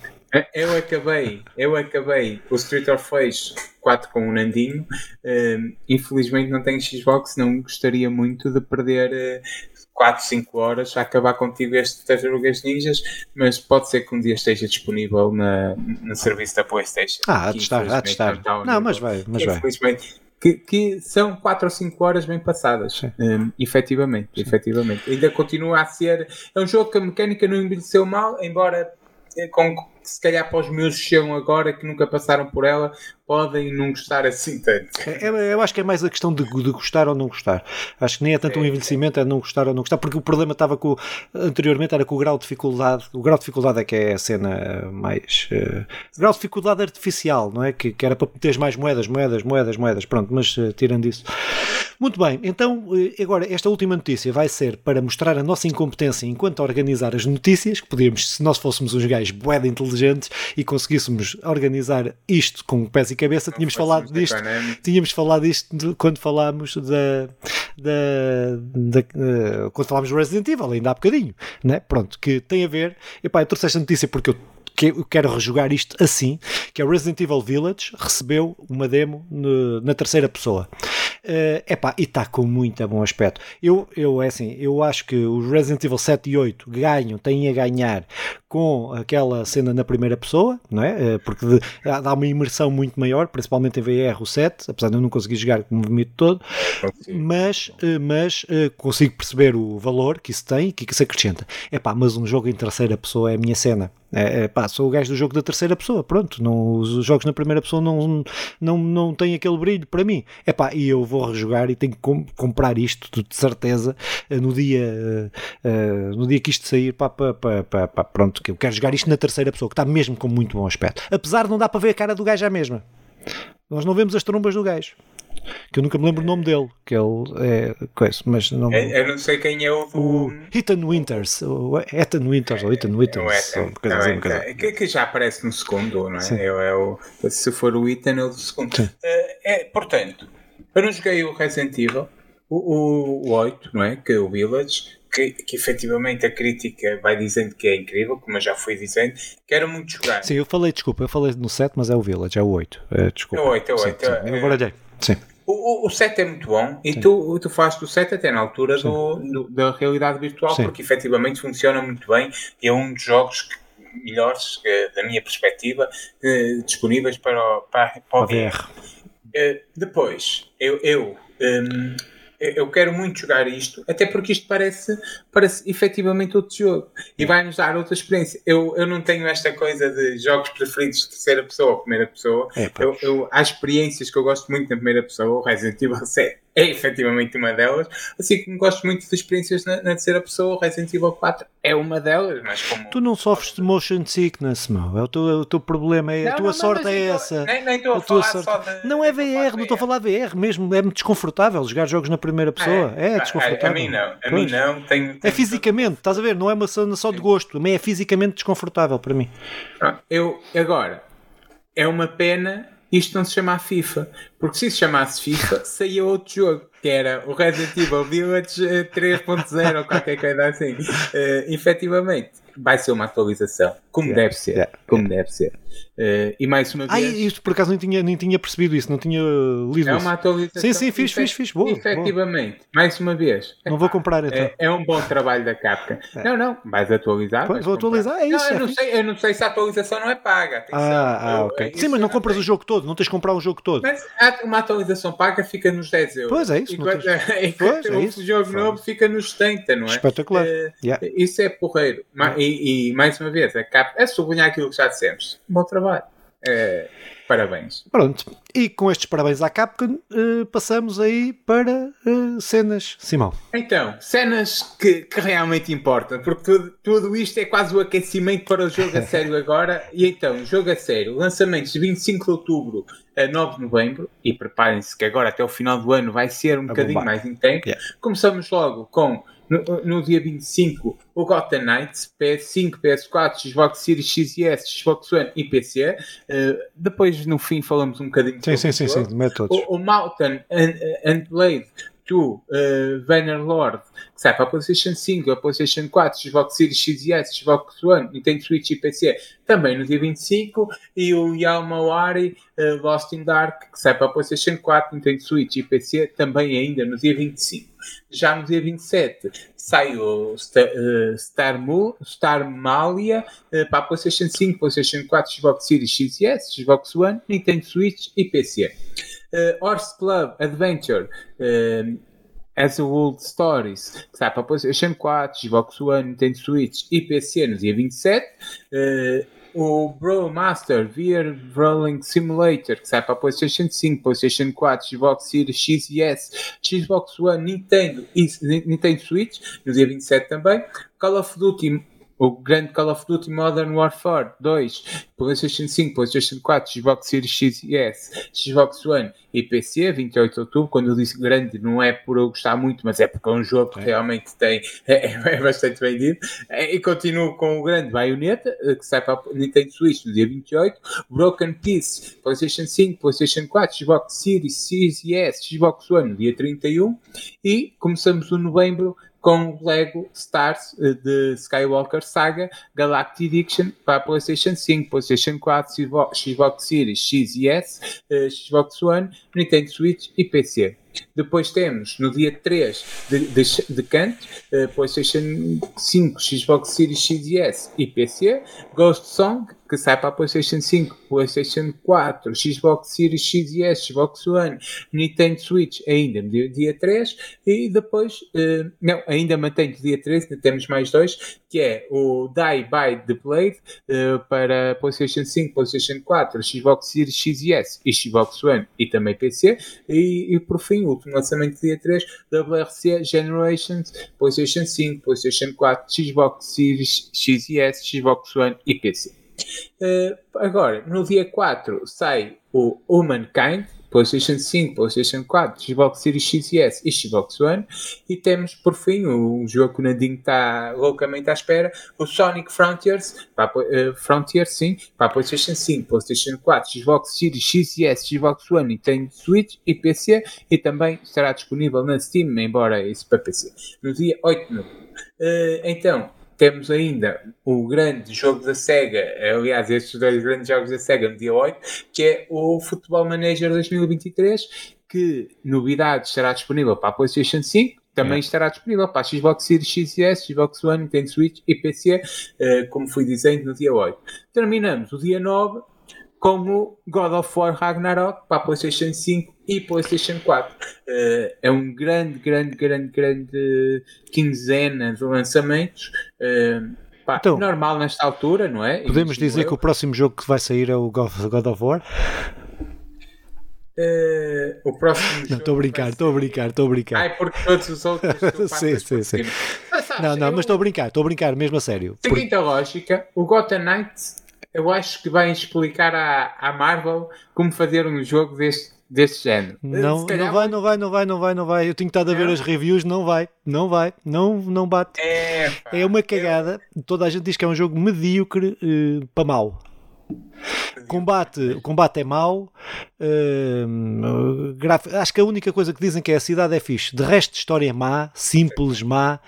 [0.55, 4.83] Eu acabei, eu acabei o Street of Rage 4 com o Nandinho.
[5.25, 11.01] Uh, infelizmente não tenho Xbox, não gostaria muito de perder uh, 4, 5 horas a
[11.01, 13.03] acabar contigo este Tartarugas Ninjas,
[13.35, 17.23] mas pode ser que um dia esteja disponível na, no serviço da PlayStation.
[17.27, 18.41] Ah, há de estar, há de estar.
[18.65, 19.57] Não, mas vai, mas vai.
[19.57, 20.21] Infelizmente.
[20.41, 23.03] Que, que, são 4 ou 5 horas bem passadas.
[23.19, 24.43] Um, efetivamente, Sim.
[24.43, 25.11] efetivamente.
[25.11, 26.29] Ainda continua a ser.
[26.55, 28.89] É um jogo que a mecânica não envelheceu mal, embora
[29.47, 29.77] com
[30.09, 32.93] se calhar para os meus chegam agora que nunca passaram por ela,
[33.27, 34.89] podem não gostar assim tanto.
[35.07, 37.63] É, é, eu acho que é mais a questão de, de, gostar ou não gostar.
[38.01, 40.17] Acho que nem é tanto é, um envelhecimento, é não gostar ou não gostar, porque
[40.17, 40.97] o problema estava com
[41.35, 43.05] anteriormente era com o grau de dificuldade.
[43.13, 45.49] O grau de dificuldade é que é a cena mais.
[45.53, 45.85] Uh,
[46.19, 47.73] grau de dificuldade artificial, não é?
[47.73, 50.05] Que, que era para meteres mais moedas, moedas, moedas, moedas.
[50.07, 51.25] Pronto, mas uh, tirando isso.
[52.01, 56.27] Muito bem, então uh, agora esta última notícia vai ser para mostrar a nossa incompetência
[56.27, 60.63] enquanto a organizar as notícias, que podíamos, se nós fóssemos uns gajos boeda inteligentes e
[60.63, 64.37] conseguíssemos organizar isto com pés e cabeça, tínhamos falado disto,
[64.81, 67.29] tínhamos falado disto quando falámos da,
[67.77, 71.35] da, da uh, quando falámos do Resident Evil, ainda há bocadinho,
[71.65, 71.81] né?
[71.81, 74.37] Pronto, que tem a ver, epá, eu trouxe esta notícia porque eu
[74.79, 76.39] que eu quero rejogar isto assim,
[76.73, 80.69] que é Resident Evil Village recebeu uma demo no, na terceira pessoa.
[81.29, 83.39] Uh, epá, e está com muito bom aspecto.
[83.63, 87.47] Eu, eu, é assim, eu acho que os Resident Evil 7 e 8 ganham, têm
[87.51, 88.07] a ganhar
[88.49, 91.17] com aquela cena na primeira pessoa, não é?
[91.17, 94.97] Uh, porque de, dá uma imersão muito maior, principalmente em VR o 7, apesar de
[94.97, 96.41] eu não conseguir jogar com o movimento todo,
[97.07, 98.47] mas, uh, mas
[98.79, 101.47] consigo perceber o valor que isso tem e que isso acrescenta.
[101.71, 103.93] Epá, mas um jogo em terceira pessoa é a minha cena.
[104.13, 107.27] É, é, pá, sou o gajo do jogo da terceira pessoa, pronto, não, os jogos
[107.27, 108.25] na primeira pessoa não,
[108.61, 110.25] não, não têm aquele brilho para mim.
[110.47, 113.95] É pá, e eu vou rejogar e tenho que com, comprar isto de certeza
[114.31, 115.31] eh, no dia,
[115.65, 118.75] uh, no dia que isto sair, pá, pá, pá, pá, pá, pronto, que eu quero
[118.75, 121.03] jogar isto na terceira pessoa, que está mesmo com muito bom aspecto.
[121.11, 122.83] Apesar de não dar para ver a cara do gajo à mesma.
[123.69, 124.95] Nós não vemos as trombas do gajo
[125.73, 128.73] que eu nunca me lembro o nome dele, que ele é coisa, mas não.
[128.73, 129.89] Eu, eu não sei quem é o.
[129.95, 134.55] O Ethan Winters, o Ethan Winters, ou Ethan Winters, é, coisa assim, é, coisa.
[134.55, 136.35] Que, que, já aparece no segundo, não é?
[136.35, 138.75] é, é o, se for o Ethan, é o do segundo.
[138.79, 138.91] Uh,
[139.45, 140.29] é, portanto,
[140.75, 142.09] eu não joguei o Resident Evil,
[142.49, 143.97] o, o, o 8, não é?
[143.97, 144.99] Que é o Village.
[145.11, 149.15] Que, que efetivamente a crítica vai dizendo que é incrível, como eu já fui dizendo,
[149.47, 150.23] quero muito jogar.
[150.23, 152.83] Sim, eu falei, desculpa, eu falei no 7, mas é o Village, é o 8.
[152.91, 153.43] É, desculpa.
[153.43, 154.01] É o 8, é o 8.
[154.05, 154.35] Sim, sim.
[154.35, 155.17] É, Agora, sim.
[155.51, 158.77] O, o 7 é muito bom e tu, tu fazes do 7 até na altura
[158.77, 160.65] do, do, da realidade virtual, Sim.
[160.65, 162.31] porque efetivamente funciona muito bem
[162.63, 165.89] e é um dos jogos que, melhores, que, da minha perspectiva,
[166.21, 168.69] que, disponíveis para o, para, para o VR.
[169.29, 171.97] Uh, depois, eu, eu um,
[172.41, 174.97] eu quero muito jogar isto, até porque isto parece,
[175.33, 178.41] parece efetivamente outro jogo e vai-nos dar outra experiência.
[178.47, 182.49] Eu, eu não tenho esta coisa de jogos preferidos de terceira pessoa ou primeira pessoa.
[182.57, 186.07] É, eu, eu, há experiências que eu gosto muito na primeira pessoa, o Resident Evil
[186.07, 187.89] 7 é efetivamente uma delas.
[188.19, 192.01] Assim como gosto muito de experiências na, na terceira pessoa, Resident Evil 4 é uma
[192.01, 192.91] delas, mas como.
[192.91, 194.97] Tu não sofres de motion sickness, meu.
[194.99, 197.07] É o teu, é o teu problema, é, não, a tua não, sorte não, é
[197.07, 197.45] essa.
[197.45, 198.45] Nem, nem estou a, a falar sorte...
[198.45, 200.75] só de, Não é VR, não estou a falar VR mesmo.
[200.75, 202.95] É-me desconfortável jogar jogos na primeira pessoa.
[202.97, 203.67] É, é desconfortável.
[203.67, 204.33] A, a, mim não, a pois.
[204.33, 204.83] mim não.
[204.83, 206.35] Tenho, tenho é fisicamente, estás a ver?
[206.35, 209.29] Não é uma cena só de gosto, também é fisicamente desconfortável para mim.
[210.09, 211.03] Eu, agora,
[211.75, 214.11] é uma pena isto não se chama FIFA.
[214.39, 219.61] Porque se se chamasse FIFA, saía outro jogo, que era o Resident Evil Village 3.0
[219.61, 220.73] eh, ou qualquer coisa assim.
[220.73, 224.53] Uh, efetivamente, vai ser uma atualização, como yeah, deve ser.
[224.53, 225.17] Yeah, como yeah.
[225.17, 225.53] deve ser.
[225.99, 226.95] Uh, e mais uma vez.
[226.97, 229.21] Ah, isso por acaso nem tinha, nem tinha percebido isso, não tinha
[229.75, 230.01] lido É isso.
[230.07, 230.61] uma atualização.
[230.63, 231.51] Sim, sim, fiz, fiz, fiz.
[231.51, 233.55] Boa, Efetivamente, mais uma vez.
[233.67, 234.39] Não vou comprar então.
[234.39, 235.99] É, é um bom trabalho da Capcom.
[236.17, 236.23] É.
[236.25, 237.47] Não, não, vais atualizar.
[237.47, 237.99] Pois, vais vou comprar.
[238.01, 240.11] atualizar, é isso, Não, eu, é não sei, eu não sei se a atualização não
[240.11, 240.59] é paga.
[240.59, 240.79] atenção.
[240.81, 241.73] Ah, ah, ok.
[241.75, 243.83] Sim, mas não compras o jogo todo, não tens de comprar o jogo todo.
[243.83, 244.07] Mas
[244.45, 246.31] uma atualização paga fica nos 10 euros.
[246.31, 247.05] Pois é isso, Enquanto,
[247.43, 248.25] enquanto Pois, é o isso.
[248.25, 248.65] jogo Foda-se.
[248.65, 249.91] novo fica nos 70, não é?
[249.91, 250.47] Espetacular.
[250.47, 251.05] Eh, Yeah.
[251.17, 252.05] Isso é porreiro.
[252.15, 255.41] Ma- E, e, mais uma vez, a Cap é sublinhar aquilo que já dissemos.
[255.49, 255.88] Bom trabalho.
[256.47, 256.89] Eh,
[257.27, 257.85] parabéns.
[257.91, 258.25] Pronto,
[258.55, 262.97] e com estes parabéns à Capcom, eh, passamos aí para eh, cenas.
[262.99, 263.33] Simão.
[263.53, 268.65] Então, cenas que, que realmente importam, porque tudo, tudo isto é quase o aquecimento para
[268.65, 269.85] o jogo a sério agora.
[269.93, 272.87] E então, jogo a sério, lançamentos de 25 de outubro
[273.17, 276.59] a 9 de novembro, e preparem-se que agora até o final do ano vai ser
[276.59, 277.17] um bocadinho bombar.
[277.17, 277.67] mais intenso.
[277.67, 277.85] Yeah.
[278.01, 284.39] Começamos logo com, no, no dia 25, o Gotham Knights, PS5, PS4, Xbox Series X
[284.39, 285.97] e S, Xbox One e PC.
[286.29, 289.57] Eh, depois, no fim, falamos um bocadinho Sim, sim, sim, sim, mete todos.
[289.57, 290.75] O, o Mountain and,
[291.05, 291.67] and Blade
[292.09, 293.83] 2 uh, Bannerlord,
[294.15, 297.85] que sai para a PlayStation 5, a PlayStation 4, Xbox Series X e S, Xbox
[297.85, 300.69] One, Nintendo Switch e PC, também no dia 25.
[300.97, 305.57] E o Yamawari uh, Lost in Dark, que sai para a PlayStation 4, Nintendo Switch
[305.57, 307.68] e PC, também ainda no dia 25.
[308.11, 313.83] Já no dia 27 sai o Star, uh, Star, Mu- Star Malia uh, para a
[313.83, 318.73] PlayStation 5, PlayStation 4, Xbox Series X e S, Xbox One, Nintendo Switch e PC.
[319.33, 321.09] Uh, Horse Club Adventure
[321.39, 321.99] um,
[322.57, 327.01] As a World Stories, que sai para a PlayStation 4, Xbox One, Nintendo Switch e
[327.03, 328.27] PC no dia 27.
[328.73, 335.31] Uh, o Bro Master VR Rolling Simulator, que sai para PlayStation 5, PlayStation 4, Xbox
[335.31, 336.33] Series X e S,
[336.63, 338.27] Xbox One, Nintendo e
[338.67, 340.63] Nintendo Switch, no dia 27 também.
[340.99, 341.83] Call of Duty
[342.19, 347.63] o grande Call of Duty Modern Warfare 2, PlayStation 5, PlayStation 4, Xbox Series X
[347.63, 350.69] e S, Xbox One e PC, 28 de outubro.
[350.69, 353.45] Quando eu disse grande, não é por eu gostar muito, mas é porque é um
[353.45, 356.19] jogo que realmente tem, é, é bastante vendido.
[356.49, 360.13] É, E continuo com o grande Bayonetta, eh, que sai para a Nintendo Switch no
[360.13, 366.11] dia 28, Broken Peace, PlayStation 5, PlayStation 4, Xbox Series X e S, Xbox One
[366.11, 366.99] no dia 31.
[367.45, 368.97] E começamos o novembro
[369.29, 375.75] com Lego Stars eh, de Skywalker Saga Galactic Edition para PlayStation 5, PlayStation 4,
[376.15, 380.79] Xbox- Series X e S, eh, Xbox One, Nintendo Switch e PC.
[381.15, 384.17] Depois temos no dia 3 de, de, de canto,
[384.51, 388.43] eh, PlayStation 5, Xbox Series X e S e PC,
[388.75, 393.87] Ghost Song, que sai para a PlayStation 5, PlayStation 4, Xbox Series X e S,
[393.87, 394.59] Xbox One,
[394.93, 397.17] Nintendo Switch ainda dia, dia 3
[397.47, 402.29] e depois, eh, não, ainda mantém dia 13, ainda temos mais dois, que é o
[402.29, 403.59] Die by the Blade
[403.89, 408.87] eh, para PlayStation 5, PlayStation 4, Xbox Series X e S e Xbox One e
[408.87, 409.59] também PC
[409.89, 415.85] e, e por fim, o último lançamento dia 3, WRC Generations, PlayStation 5, PlayStation 4,
[415.91, 419.18] Xbox Series X e S, Xbox One e PC.
[419.81, 426.53] Eh, agora, no dia 4 sai o Humankind, PlayStation 5, PlayStation 4, Xbox Series X
[426.53, 427.67] e e Xbox One.
[428.09, 432.53] E temos, por fim, o jogo que o Nandinho está loucamente à espera, o Sonic
[432.53, 438.07] Frontiers, para, eh, Frontiers, sim, para PlayStation 5, PlayStation 4, Xbox Series X e S,
[438.07, 440.23] Xbox One, Nintendo Switch e PC.
[440.51, 444.89] E também estará disponível na Steam, embora isso para PC, no dia 8 de novembro.
[445.21, 450.79] Eh, então, temos ainda o grande jogo da SEGA, aliás, estes dois grandes jogos da
[450.79, 451.59] SEGA no dia 8,
[451.93, 458.17] que é o Football Manager 2023, que novidade estará disponível para a PlayStation 5, também
[458.19, 458.21] É.
[458.21, 462.01] estará disponível para a Xbox Series X e S, Xbox One, Nintendo Switch e PC,
[462.39, 463.99] eh, como fui dizendo, no dia 8.
[464.33, 465.61] Terminamos o dia 9
[466.21, 470.55] com o God of War Ragnarok para a PlayStation 5 e PlayStation 4.
[470.89, 475.91] Eh, é um grande, grande, grande, grande quinzena de lançamentos.
[476.21, 476.61] Eh,
[477.07, 478.79] pá, Então, normal nesta altura, não é?
[478.79, 481.83] Podemos Imagino dizer que o próximo jogo que vai sair é o God of War?
[483.81, 486.97] Eh, o próximo Não, estou a brincar, estou a brincar, estou a brincar.
[486.99, 488.13] Ai, porque todos os outros.
[488.59, 489.23] Sim, por sim, sim.
[489.71, 491.97] Mas sabes, Não, não, eu- mas estou a brincar, estou a brincar mesmo a sério.
[492.03, 494.17] Por- Seguinte a lógica, o Gotham Knights
[494.53, 499.59] eu acho que vai explicar à, à Marvel como fazer um jogo deste, deste género.
[499.63, 501.69] Não, calhar não vai, não vai, não vai, não vai, não vai.
[501.69, 505.01] Eu tenho estado a ver as reviews, não vai, não vai, não, não bate.
[505.01, 506.61] É, pá, É uma cagada.
[506.87, 509.59] Toda a gente diz que é um jogo medíocre eh, para mal.
[510.87, 512.53] Combate, o combate é mau.
[513.01, 514.87] Uh, graf...
[514.95, 516.95] Acho que a única coisa que dizem que é a cidade é fixe.
[516.95, 519.21] De resto, história é má, simples, má,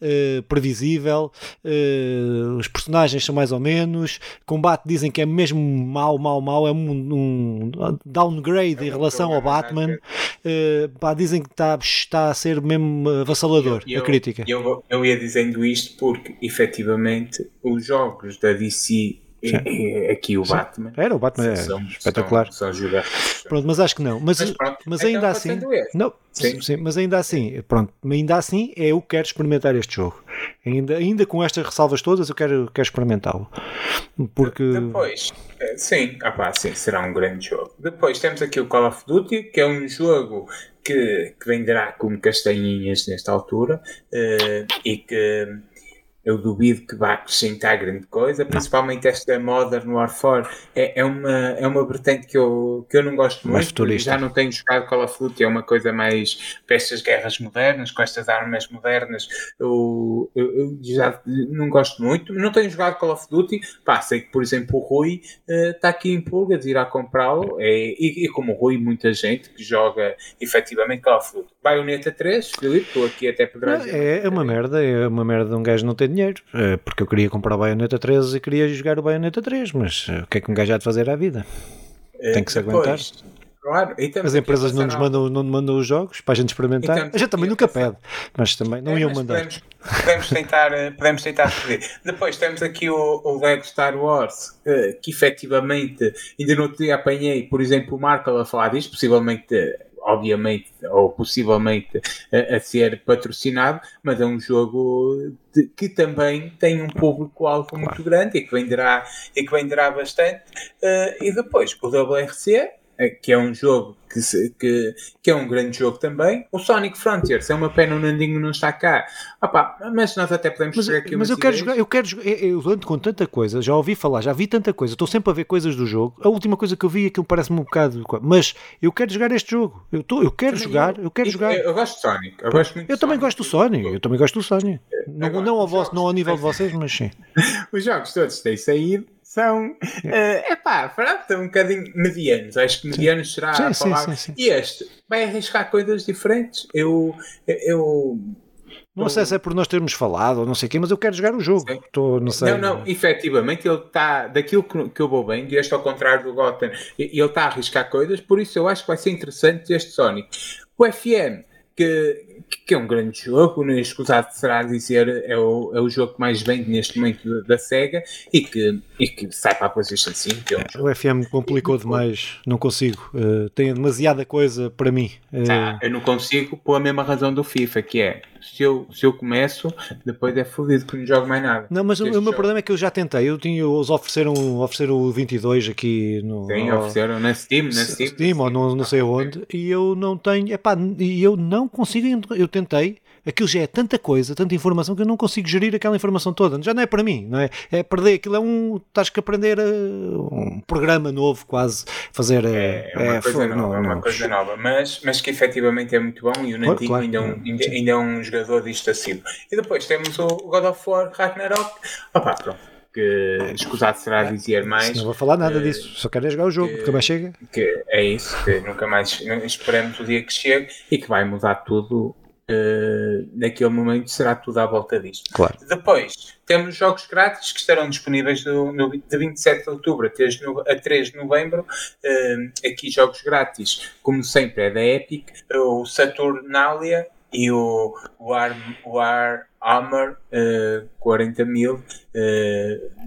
[0.00, 1.32] uh, previsível.
[1.64, 4.20] Uh, os personagens são mais ou menos.
[4.46, 6.68] Combate dizem que é mesmo mau, mau, mau.
[6.68, 7.70] É um, um
[8.04, 9.98] downgrade é em relação ao Batman.
[11.00, 14.44] Pá, dizem que está, está a ser mesmo avassalador eu, eu, a crítica.
[14.46, 20.44] Eu, eu ia dizendo isto porque, efetivamente, os jogos da DC é, aqui o.
[20.44, 20.92] Batman.
[20.96, 22.52] Era o Batman, são, é espetacular.
[22.52, 22.88] São, são
[23.48, 24.18] pronto, mas acho que não.
[24.18, 25.60] Mas, mas, pronto, mas então ainda assim.
[25.94, 26.60] Não, sim.
[26.60, 26.76] sim.
[26.76, 30.22] mas ainda assim, pronto, ainda assim eu quero experimentar este jogo.
[30.66, 33.48] Ainda, ainda com estas ressalvas todas, eu quero, quero experimentá-lo.
[34.34, 34.72] Porque.
[34.72, 37.72] Depois, eh, sim, ah sim, será um grande jogo.
[37.78, 40.48] Depois temos aqui o Call of Duty, que é um jogo
[40.88, 43.80] que, que venderá como castanhinhas nesta altura
[44.12, 45.58] uh, e que
[46.28, 51.66] eu duvido que vá acrescentar grande coisa, principalmente esta Modern Warfare é, é, uma, é
[51.66, 54.10] uma vertente que eu, que eu não gosto mais muito, futurista.
[54.10, 57.90] já não tenho jogado Call of Duty, é uma coisa mais para estas guerras modernas,
[57.90, 59.26] com estas armas modernas,
[59.58, 64.20] eu, eu, eu já não gosto muito, não tenho jogado Call of Duty, pá, sei
[64.20, 67.70] que por exemplo o Rui está uh, aqui em pulga de ir a comprá-lo, é,
[67.98, 71.54] e, e, como o Rui, muita gente que joga efetivamente Call of Duty.
[71.62, 73.86] Bayonetta 3, Filipe, estou aqui até poderás...
[73.86, 77.02] É, é uma merda, é uma merda de um gajo não ter dinheiro, eh, porque
[77.02, 80.26] eu queria comprar o Bayonetta 3 e queria jogar o Bayonetta 3, mas eh, o
[80.26, 81.46] que é que um gajo há de fazer à vida?
[82.34, 82.98] Tem que se aguentar.
[83.60, 83.94] Claro,
[84.24, 87.10] As empresas não nos mandam, não mandam os jogos para a gente experimentar.
[87.12, 87.96] a gente também nunca pede,
[88.36, 89.34] mas também não é, iam mandar.
[89.34, 89.62] Podemos,
[90.00, 91.86] podemos, tentar, podemos tentar pedir.
[92.02, 94.58] Depois temos aqui o, o Lego Star Wars,
[95.02, 99.54] que efetivamente ainda não te apanhei, por exemplo, o Marco a falar disto, possivelmente
[100.02, 102.00] obviamente ou possivelmente
[102.32, 108.02] a, a, ser patrocinado, mas é um jogo de, que também tem um público-alvo muito
[108.02, 110.42] grande e que venderá, e que venderá bastante.
[110.82, 112.70] Uh, e depois o WRC,
[113.06, 116.46] que é um jogo que, se, que, que, é um grande jogo também.
[116.50, 119.06] O Sonic Frontiers é uma pena o Nandinho não está cá.
[119.40, 122.58] Opa, mas nós até podemos mas, aqui Mas eu quero jogar, eu quero jogar, eu
[122.68, 125.44] ando com tanta coisa, já ouvi falar, já vi tanta coisa, estou sempre a ver
[125.44, 126.18] coisas do jogo.
[126.22, 128.02] A última coisa que eu vi aquilo parece-me um bocado.
[128.20, 129.86] Mas eu quero jogar este jogo.
[129.92, 131.54] Eu, tô, eu quero também jogar, eu, eu quero eu, jogar.
[131.54, 132.36] Eu, gosto de Sonic.
[132.42, 133.26] Eu, gosto muito eu também Sonic.
[133.26, 133.86] gosto do Sonic.
[133.86, 134.80] Eu também gosto do Sonic.
[135.06, 137.10] Não, não, ao, vosso, não ao nível de vocês, mas sim.
[137.72, 140.90] Os jogos todos têm saído são, é uh, pá,
[141.32, 142.56] um bocadinho medianos.
[142.56, 144.16] Acho que medianos será sim, a palavra.
[144.16, 146.66] Sim, sim, e este vai arriscar coisas diferentes.
[146.72, 147.14] Eu.
[147.46, 148.18] eu
[148.96, 150.96] não sei se é por nós termos falado ou não sei o quê, mas eu
[150.96, 151.66] quero jogar o jogo.
[151.92, 152.52] Tô, não, sei.
[152.52, 156.70] não, não, efetivamente ele está, daquilo que, eu vou bem, este ao contrário do Gotham,
[156.98, 160.28] ele está a arriscar coisas, por isso eu acho que vai ser interessante este Sonic.
[160.76, 161.44] O FM,
[161.78, 162.24] que,
[162.66, 166.14] que é um grande jogo, não é escusado será dizer, é o, é o jogo
[166.14, 168.02] que mais vende neste momento da SEGA
[168.32, 170.42] e que, e que sai para a PlayStation 5.
[170.54, 175.12] É um o FM complicou e, demais, não consigo, uh, tem demasiada coisa para mim.
[175.32, 175.44] Uh...
[175.48, 179.04] Ah, eu não consigo por a mesma razão do FIFA, que é se eu, se
[179.04, 179.72] eu começo,
[180.04, 181.66] depois é fodido que não jogo mais nada.
[181.70, 183.28] Não, mas o, o, meu problema é que eu já tentei.
[183.28, 186.46] Eu tinha, eles ofereceram, ofereceram o 22 aqui no.
[186.46, 188.08] Sim, ofereceram na Steam, na Steam.
[188.08, 189.44] Steam ou não, não sei onde.
[189.52, 190.52] E eu não tenho.
[190.52, 192.34] Epá, e eu não consigo.
[192.34, 195.94] Eu tentei aquilo já é tanta coisa, tanta informação que eu não consigo gerir aquela
[195.94, 196.60] informação toda.
[196.62, 197.50] Já não é para mim, não é?
[197.70, 198.80] É perder aquilo, é um.
[198.88, 201.84] Estás que aprender uh, um programa novo, quase.
[202.12, 202.44] Fazer.
[202.44, 204.00] Uh, é, é uma é, coisa nova, é uma não.
[204.00, 207.20] coisa nova, mas, mas que efetivamente é muito bom e o Nantinho claro, ainda, é
[207.20, 209.22] um, ainda, ainda, é um jogador disto assim.
[209.52, 211.70] E depois temos o God of War Ragnarok.
[212.14, 214.96] Opá, pronto que escusado será dizer mais.
[214.96, 217.04] Não vou falar nada uh, disso, só quero é jogar o jogo, que, nunca mais
[217.04, 217.32] chega.
[217.52, 221.56] Que é isso, que nunca mais esperamos o dia que chegue e que vai mudar
[221.56, 222.16] tudo
[222.50, 225.30] Uh, naquele momento será tudo à volta disto.
[225.34, 225.58] Claro.
[225.68, 230.36] Depois temos jogos grátis que estarão disponíveis do, no, de 27 de outubro a 3
[230.36, 231.66] de, a 3 de novembro.
[232.02, 239.46] Uh, aqui jogos grátis, como sempre, é da Epic, o Saturnalia e o War, War
[239.60, 241.82] Armor uh, 40 mil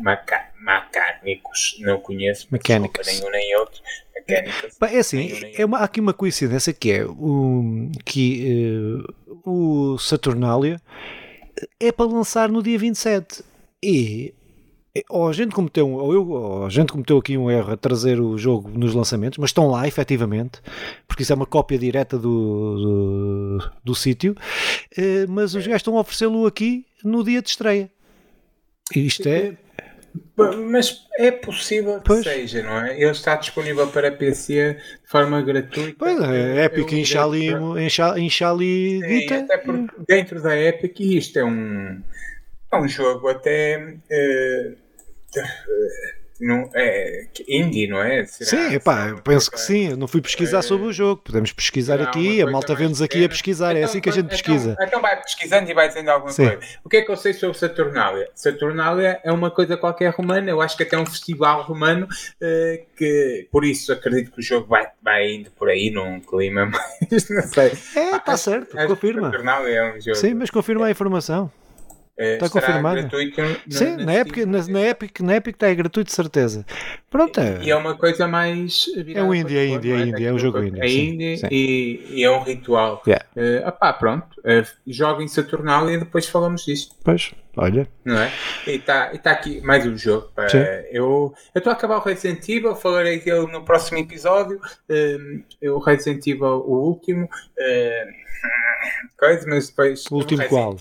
[0.02, 3.08] maca, mecânicos, não conheço, mecânicos.
[3.08, 3.82] nenhum nem outro.
[4.14, 9.04] Mecânicos, é assim, é uma, há aqui uma coincidência que é o, que
[9.46, 10.82] o Saturnalia
[11.80, 13.44] é para lançar no dia 27
[13.84, 14.34] e
[15.10, 18.20] ou a gente cometeu ou eu ou a gente cometeu aqui um erro a trazer
[18.20, 20.62] o jogo nos lançamentos, mas estão lá efetivamente,
[21.08, 24.36] porque isso é uma cópia direta do, do, do sítio,
[24.98, 27.90] eh, mas os gajos estão a oferecê-lo aqui no dia de estreia.
[28.94, 29.58] Isto é.
[30.36, 32.24] Mas é possível que pois.
[32.24, 33.00] seja, não é?
[33.00, 35.96] Ele está disponível para PC de forma gratuita.
[35.98, 37.50] Pois é, Epic incha ali,
[38.18, 42.02] incha ali Sim, até porque dentro da Epic isto é um,
[42.72, 44.78] é um jogo até uh,
[46.42, 48.26] Não, é indie, não é?
[48.26, 49.92] Será, sim, epá, eu penso que sim.
[49.92, 51.22] Eu não fui pesquisar é, sobre o jogo.
[51.24, 52.42] Podemos pesquisar não, aqui.
[52.42, 53.72] A malta vê-nos aqui a pesquisar.
[53.72, 54.72] Então, é assim que a gente então, pesquisa.
[54.72, 56.48] Então, então, vai pesquisando e vai dizendo alguma sim.
[56.48, 56.62] coisa.
[56.84, 58.28] O que é que eu sei sobre Saturnália?
[58.34, 60.50] Saturnália é uma coisa qualquer romana.
[60.50, 64.44] Eu acho que até é um festival romano uh, que, por isso, acredito que o
[64.44, 67.30] jogo vai, vai indo por aí num clima mais.
[67.30, 67.72] Não sei.
[67.96, 68.76] É, está certo.
[68.88, 69.30] confirma.
[69.30, 70.16] Saturnália é um jogo.
[70.16, 71.52] Sim, mas confirma a informação.
[72.22, 73.02] Está confirmado?
[73.02, 76.66] gratuito Sim, na, Epic, na, na, Epic, na Epic está é gratuito de certeza.
[77.10, 77.40] Pronto.
[77.40, 77.60] É.
[77.64, 78.86] E é uma coisa mais.
[79.14, 80.82] É um indie, é indie, é indie, é um jogo indie.
[80.82, 83.02] É indie e, e, é um ritual.
[83.06, 83.26] Yeah.
[83.36, 84.28] Uh, opá, pronto.
[84.40, 86.96] Uh, joga em Saturnalia e depois falamos disto.
[87.04, 87.88] Pois, olha.
[88.06, 88.32] Não é?
[88.68, 90.28] E está tá aqui mais um jogo.
[90.38, 94.60] Uh, eu estou a acabar o Resident Evil, falarei dele no próximo episódio.
[94.90, 97.26] Uh, o Resident Evil, o último.
[97.26, 98.22] Uh,
[99.18, 100.06] coisa, mas depois.
[100.10, 100.76] O último qual?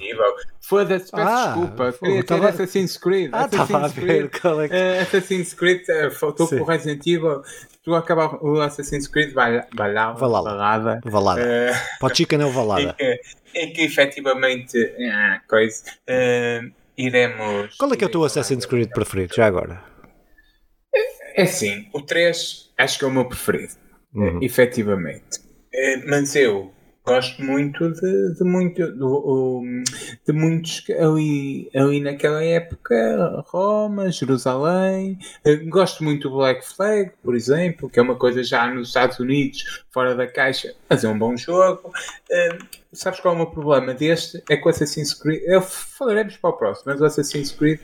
[0.71, 1.93] Foda-se, peço ah, desculpa.
[1.95, 2.49] Queria tava...
[2.49, 3.31] Assassin's Creed.
[3.33, 4.47] Ah, estava a ver é que...
[4.47, 7.43] uh, Assassin's Creed, uh, faltou com o Resident Evil.
[7.83, 11.01] Tu acaba o Assassin's Creed vai, vai lá, Valada.
[11.03, 12.95] Uh, Para o Chicken é o Valada.
[13.53, 17.77] Em que, efetivamente, uh, coisa, uh, iremos.
[17.77, 19.83] Qual é que é o teu Assassin's Creed preferido, já agora?
[21.35, 23.73] É assim, o 3 acho que é o meu preferido,
[24.15, 24.39] uhum.
[24.41, 25.41] efetivamente.
[26.07, 26.73] Mas eu
[27.15, 29.85] gosto muito de, de, muito, de,
[30.27, 35.19] de, muitos ali, ali naquela época, Roma, Jerusalém.
[35.69, 39.85] Gosto muito do Black Flag, por exemplo, que é uma coisa já nos Estados Unidos,
[39.91, 41.89] fora da caixa, mas é um bom jogo.
[41.89, 44.43] Uh, sabes qual é o meu problema deste?
[44.49, 45.43] É com Assassin's Creed.
[45.45, 47.81] Eu falaremos para o próximo, mas o Assassin's Creed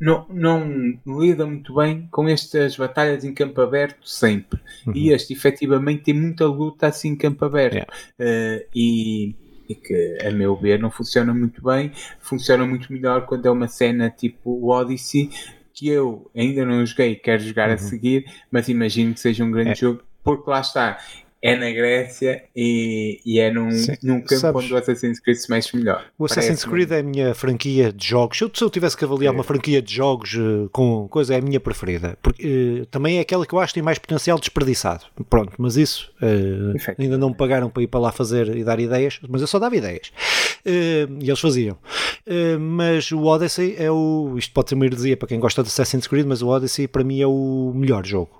[0.00, 4.60] não, não lida muito bem com estas batalhas em campo aberto sempre.
[4.86, 4.92] Uhum.
[4.94, 7.74] E este, efetivamente, tem muita luta assim em campo aberto.
[7.74, 7.92] Yeah.
[8.18, 9.34] Uh, e,
[9.68, 11.92] e, que, a meu ver, não funciona muito bem.
[12.20, 15.30] Funciona muito melhor quando é uma cena tipo o Odyssey,
[15.74, 17.74] que eu ainda não joguei, quero jogar uhum.
[17.74, 19.74] a seguir, mas imagino que seja um grande é.
[19.74, 20.98] jogo, porque lá está
[21.40, 23.68] é na Grécia e, e é num,
[24.02, 26.04] num campo Sabes, onde o Assassin's Creed se mexe melhor.
[26.18, 28.38] O Assassin's Creed é a minha franquia de jogos.
[28.38, 29.36] Se eu, se eu tivesse que avaliar é.
[29.36, 32.18] uma franquia de jogos uh, com coisa, é a minha preferida.
[32.20, 35.04] Porque uh, também é aquela que eu acho que tem mais potencial desperdiçado.
[35.30, 38.80] Pronto, mas isso uh, ainda não me pagaram para ir para lá fazer e dar
[38.80, 40.12] ideias, mas eu só dava ideias.
[40.64, 41.76] E eles faziam.
[42.60, 44.34] mas o Odyssey é o.
[44.36, 47.04] Isto pode ser uma heresia para quem gosta de Assassin's Creed, mas o Odyssey para
[47.04, 48.30] mim é o melhor jogo.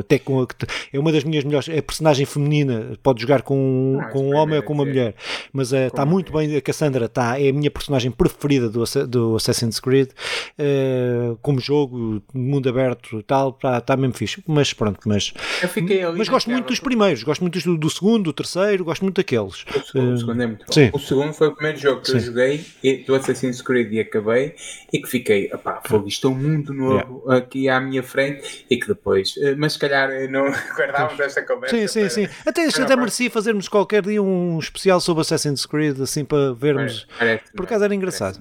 [0.00, 0.46] até com a,
[0.92, 1.68] é uma das minhas melhores.
[1.68, 5.14] É a personagem feminina pode jogar com, ah, com um homem ou com uma mulher,
[5.52, 6.56] mas está muito bem.
[6.56, 10.10] A Cassandra está, é a minha personagem preferida do, do Assassin's Creed,
[11.42, 14.42] como jogo, mundo aberto tal, está tá mesmo fixe.
[14.46, 15.32] Mas pronto, mas,
[16.16, 19.64] mas gosto muito dos primeiros, gosto muito do, do, segundo, do terceiro, gosto muito daqueles.
[19.64, 20.72] O segundo, o segundo é muito bom.
[20.72, 20.90] Sim.
[20.92, 22.16] O segundo foi o primeiro jogo que sim.
[22.16, 22.64] eu joguei
[23.06, 24.54] do Assassin's Creed e acabei
[24.92, 27.36] e que fiquei, opá, fogo, isto é um mundo novo yeah.
[27.36, 31.76] aqui à minha frente e que depois, mas se calhar não guardávamos esta conversa.
[31.76, 32.28] Sim, sim, sim.
[32.46, 37.06] Até, até merecia fazermos qualquer dia um especial sobre Assassin's Creed, assim para vermos.
[37.54, 38.40] Por acaso era engraçado.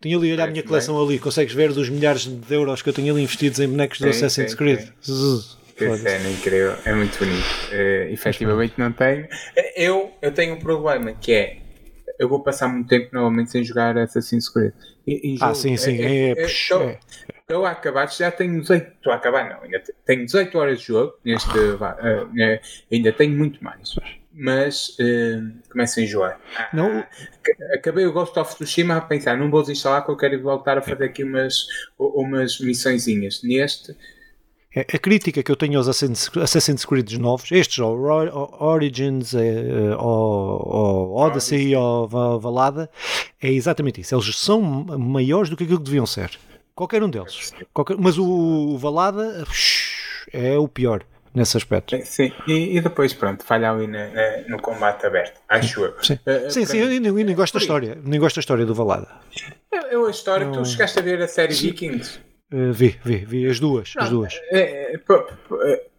[0.00, 1.04] Tenho ali, olha a minha coleção bem.
[1.06, 4.08] ali, consegues ver dos milhares de euros que eu tenho ali investidos em bonecos do
[4.08, 4.80] Assassin's sim, Creed.
[5.00, 5.58] Sim.
[5.78, 7.44] Que cena incrível, é muito bonito.
[7.70, 9.28] Uh, efetivamente não tenho.
[9.76, 11.58] Eu, eu tenho um problema que é
[12.18, 14.72] eu vou passar muito tempo novamente sem jogar Assassin's Creed.
[15.06, 16.00] E, e ah, sim, sim.
[16.00, 16.98] É, é, é, é,
[17.48, 20.86] eu a acabar, já tenho 18, estou a acabar não, ainda tenho 18 horas de
[20.86, 22.60] jogo, neste, uh,
[22.92, 23.94] ainda tenho muito mais,
[24.32, 26.40] mas uh, começo a enjoar.
[26.74, 27.02] Não.
[27.74, 30.82] Acabei o Ghost of Tsushima a pensar, não vou desinstalar que eu quero voltar a
[30.82, 31.66] fazer aqui umas,
[31.98, 33.42] umas missõezinhas.
[33.42, 33.94] Neste, é,
[34.80, 37.96] a crítica que eu tenho aos Assassin's Creed novos, estes, ou
[38.60, 39.34] Origins,
[39.98, 42.08] ou Odyssey, ou
[42.38, 42.90] Valada,
[43.40, 44.14] é exatamente isso.
[44.14, 46.30] Eles são maiores do que aquilo que deviam ser.
[46.74, 47.52] Qualquer um deles.
[47.72, 49.44] Qualquer, mas o, Valada
[50.32, 51.02] é o pior
[51.34, 51.96] nesse aspecto.
[52.04, 55.94] Sim, e, e depois, pronto, falha ali na, na, no combate aberto, acho eu.
[56.02, 58.74] Sim, uh, sim, sim eu, eu, nem gosto da história, nem gosto da história do
[58.74, 59.08] Valada.
[59.72, 62.20] Eu, eu a história, tu chegaste a ver a série Vikings?
[62.50, 63.92] Uh, vi, vi, vi as duas.
[63.94, 64.40] Não, as duas.
[64.50, 65.00] É, é,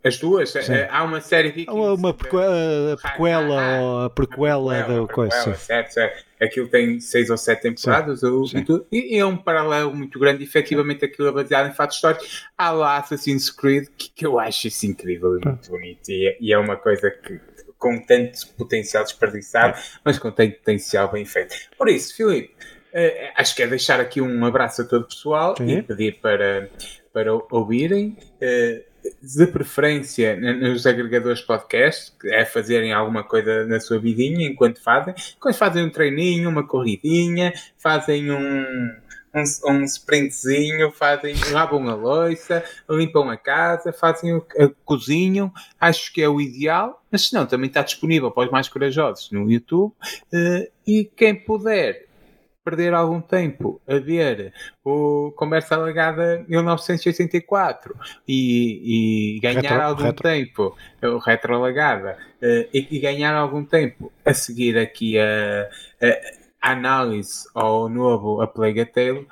[0.03, 0.55] as duas?
[0.55, 1.77] É, há uma série Vikings.
[1.77, 5.55] Uma, uma prequela, a prequela, ah, ah, a prequela da coisa.
[5.55, 6.25] Certo, certo.
[6.41, 8.65] Aquilo tem seis ou sete temporadas sim.
[8.91, 10.43] E, e, é um paralelo muito grande.
[10.43, 12.47] Efetivamente, aquilo é baseado em fatos históricos.
[12.57, 16.09] Há lá Assassin's Creed, que, que eu acho isso incrível e muito bonito.
[16.09, 17.39] E, e é uma coisa que
[17.77, 21.55] com tanto potencial desperdiçado, mas com tanto potencial bem feito.
[21.77, 22.53] Por isso, Filipe,
[22.93, 25.77] Uh, acho que é deixar aqui um abraço a todo o pessoal Sim.
[25.77, 26.69] e pedir para,
[27.13, 28.17] para ouvirem.
[28.41, 28.89] Uh,
[29.21, 35.13] de preferência nos agregadores podcast, é fazerem alguma coisa na sua vidinha enquanto fazem.
[35.39, 38.65] Quando fazem um treininho, uma corridinha, fazem um,
[39.33, 44.41] um, um sprintzinho, fazem, lavam a louça, limpam a casa, fazem,
[44.83, 48.67] cozinham, acho que é o ideal, mas se não, também está disponível para os mais
[48.67, 52.08] corajosos no YouTube, uh, e quem puder
[52.69, 54.53] perder algum tempo a ver
[54.83, 57.95] o Conversa Alagada 1984
[58.27, 60.23] e, e ganhar retro, algum retro.
[60.23, 65.69] tempo, o Retro Alagada, uh, e, e, ganhar algum tempo a seguir aqui a,
[66.61, 69.27] a análise ao novo A Plague Tale,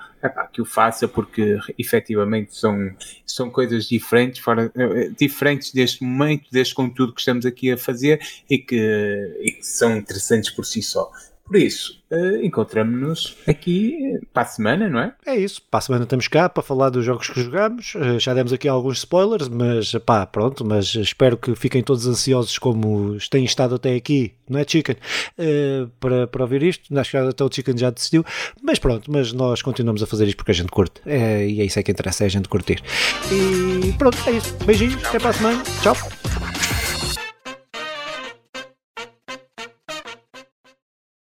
[0.52, 6.74] que o faça porque efetivamente são, são coisas diferentes, fora, eh, diferentes deste momento, deste
[6.74, 8.20] conteúdo que estamos aqui a fazer
[8.50, 11.12] e que, e que são interessantes por si só.
[11.48, 15.14] Por isso, uh, encontramos-nos aqui para a semana, não é?
[15.26, 17.96] É isso, para a semana estamos cá para falar dos jogos que jogamos.
[17.96, 22.58] Uh, já demos aqui alguns spoilers, mas pá, pronto, mas espero que fiquem todos ansiosos
[22.58, 24.98] como têm estado até aqui, não é, Chicken?
[25.40, 26.98] Uh, para, para ouvir isto.
[27.00, 28.26] Acho que até o Chicken já decidiu,
[28.62, 31.02] mas pronto, mas nós continuamos a fazer isto porque a gente curte.
[31.06, 32.84] É, e é isso é que interessa, é a gente curtir.
[33.32, 34.54] E pronto, é isso.
[34.66, 35.64] Beijinhos, até para a semana.
[35.82, 35.96] Tchau.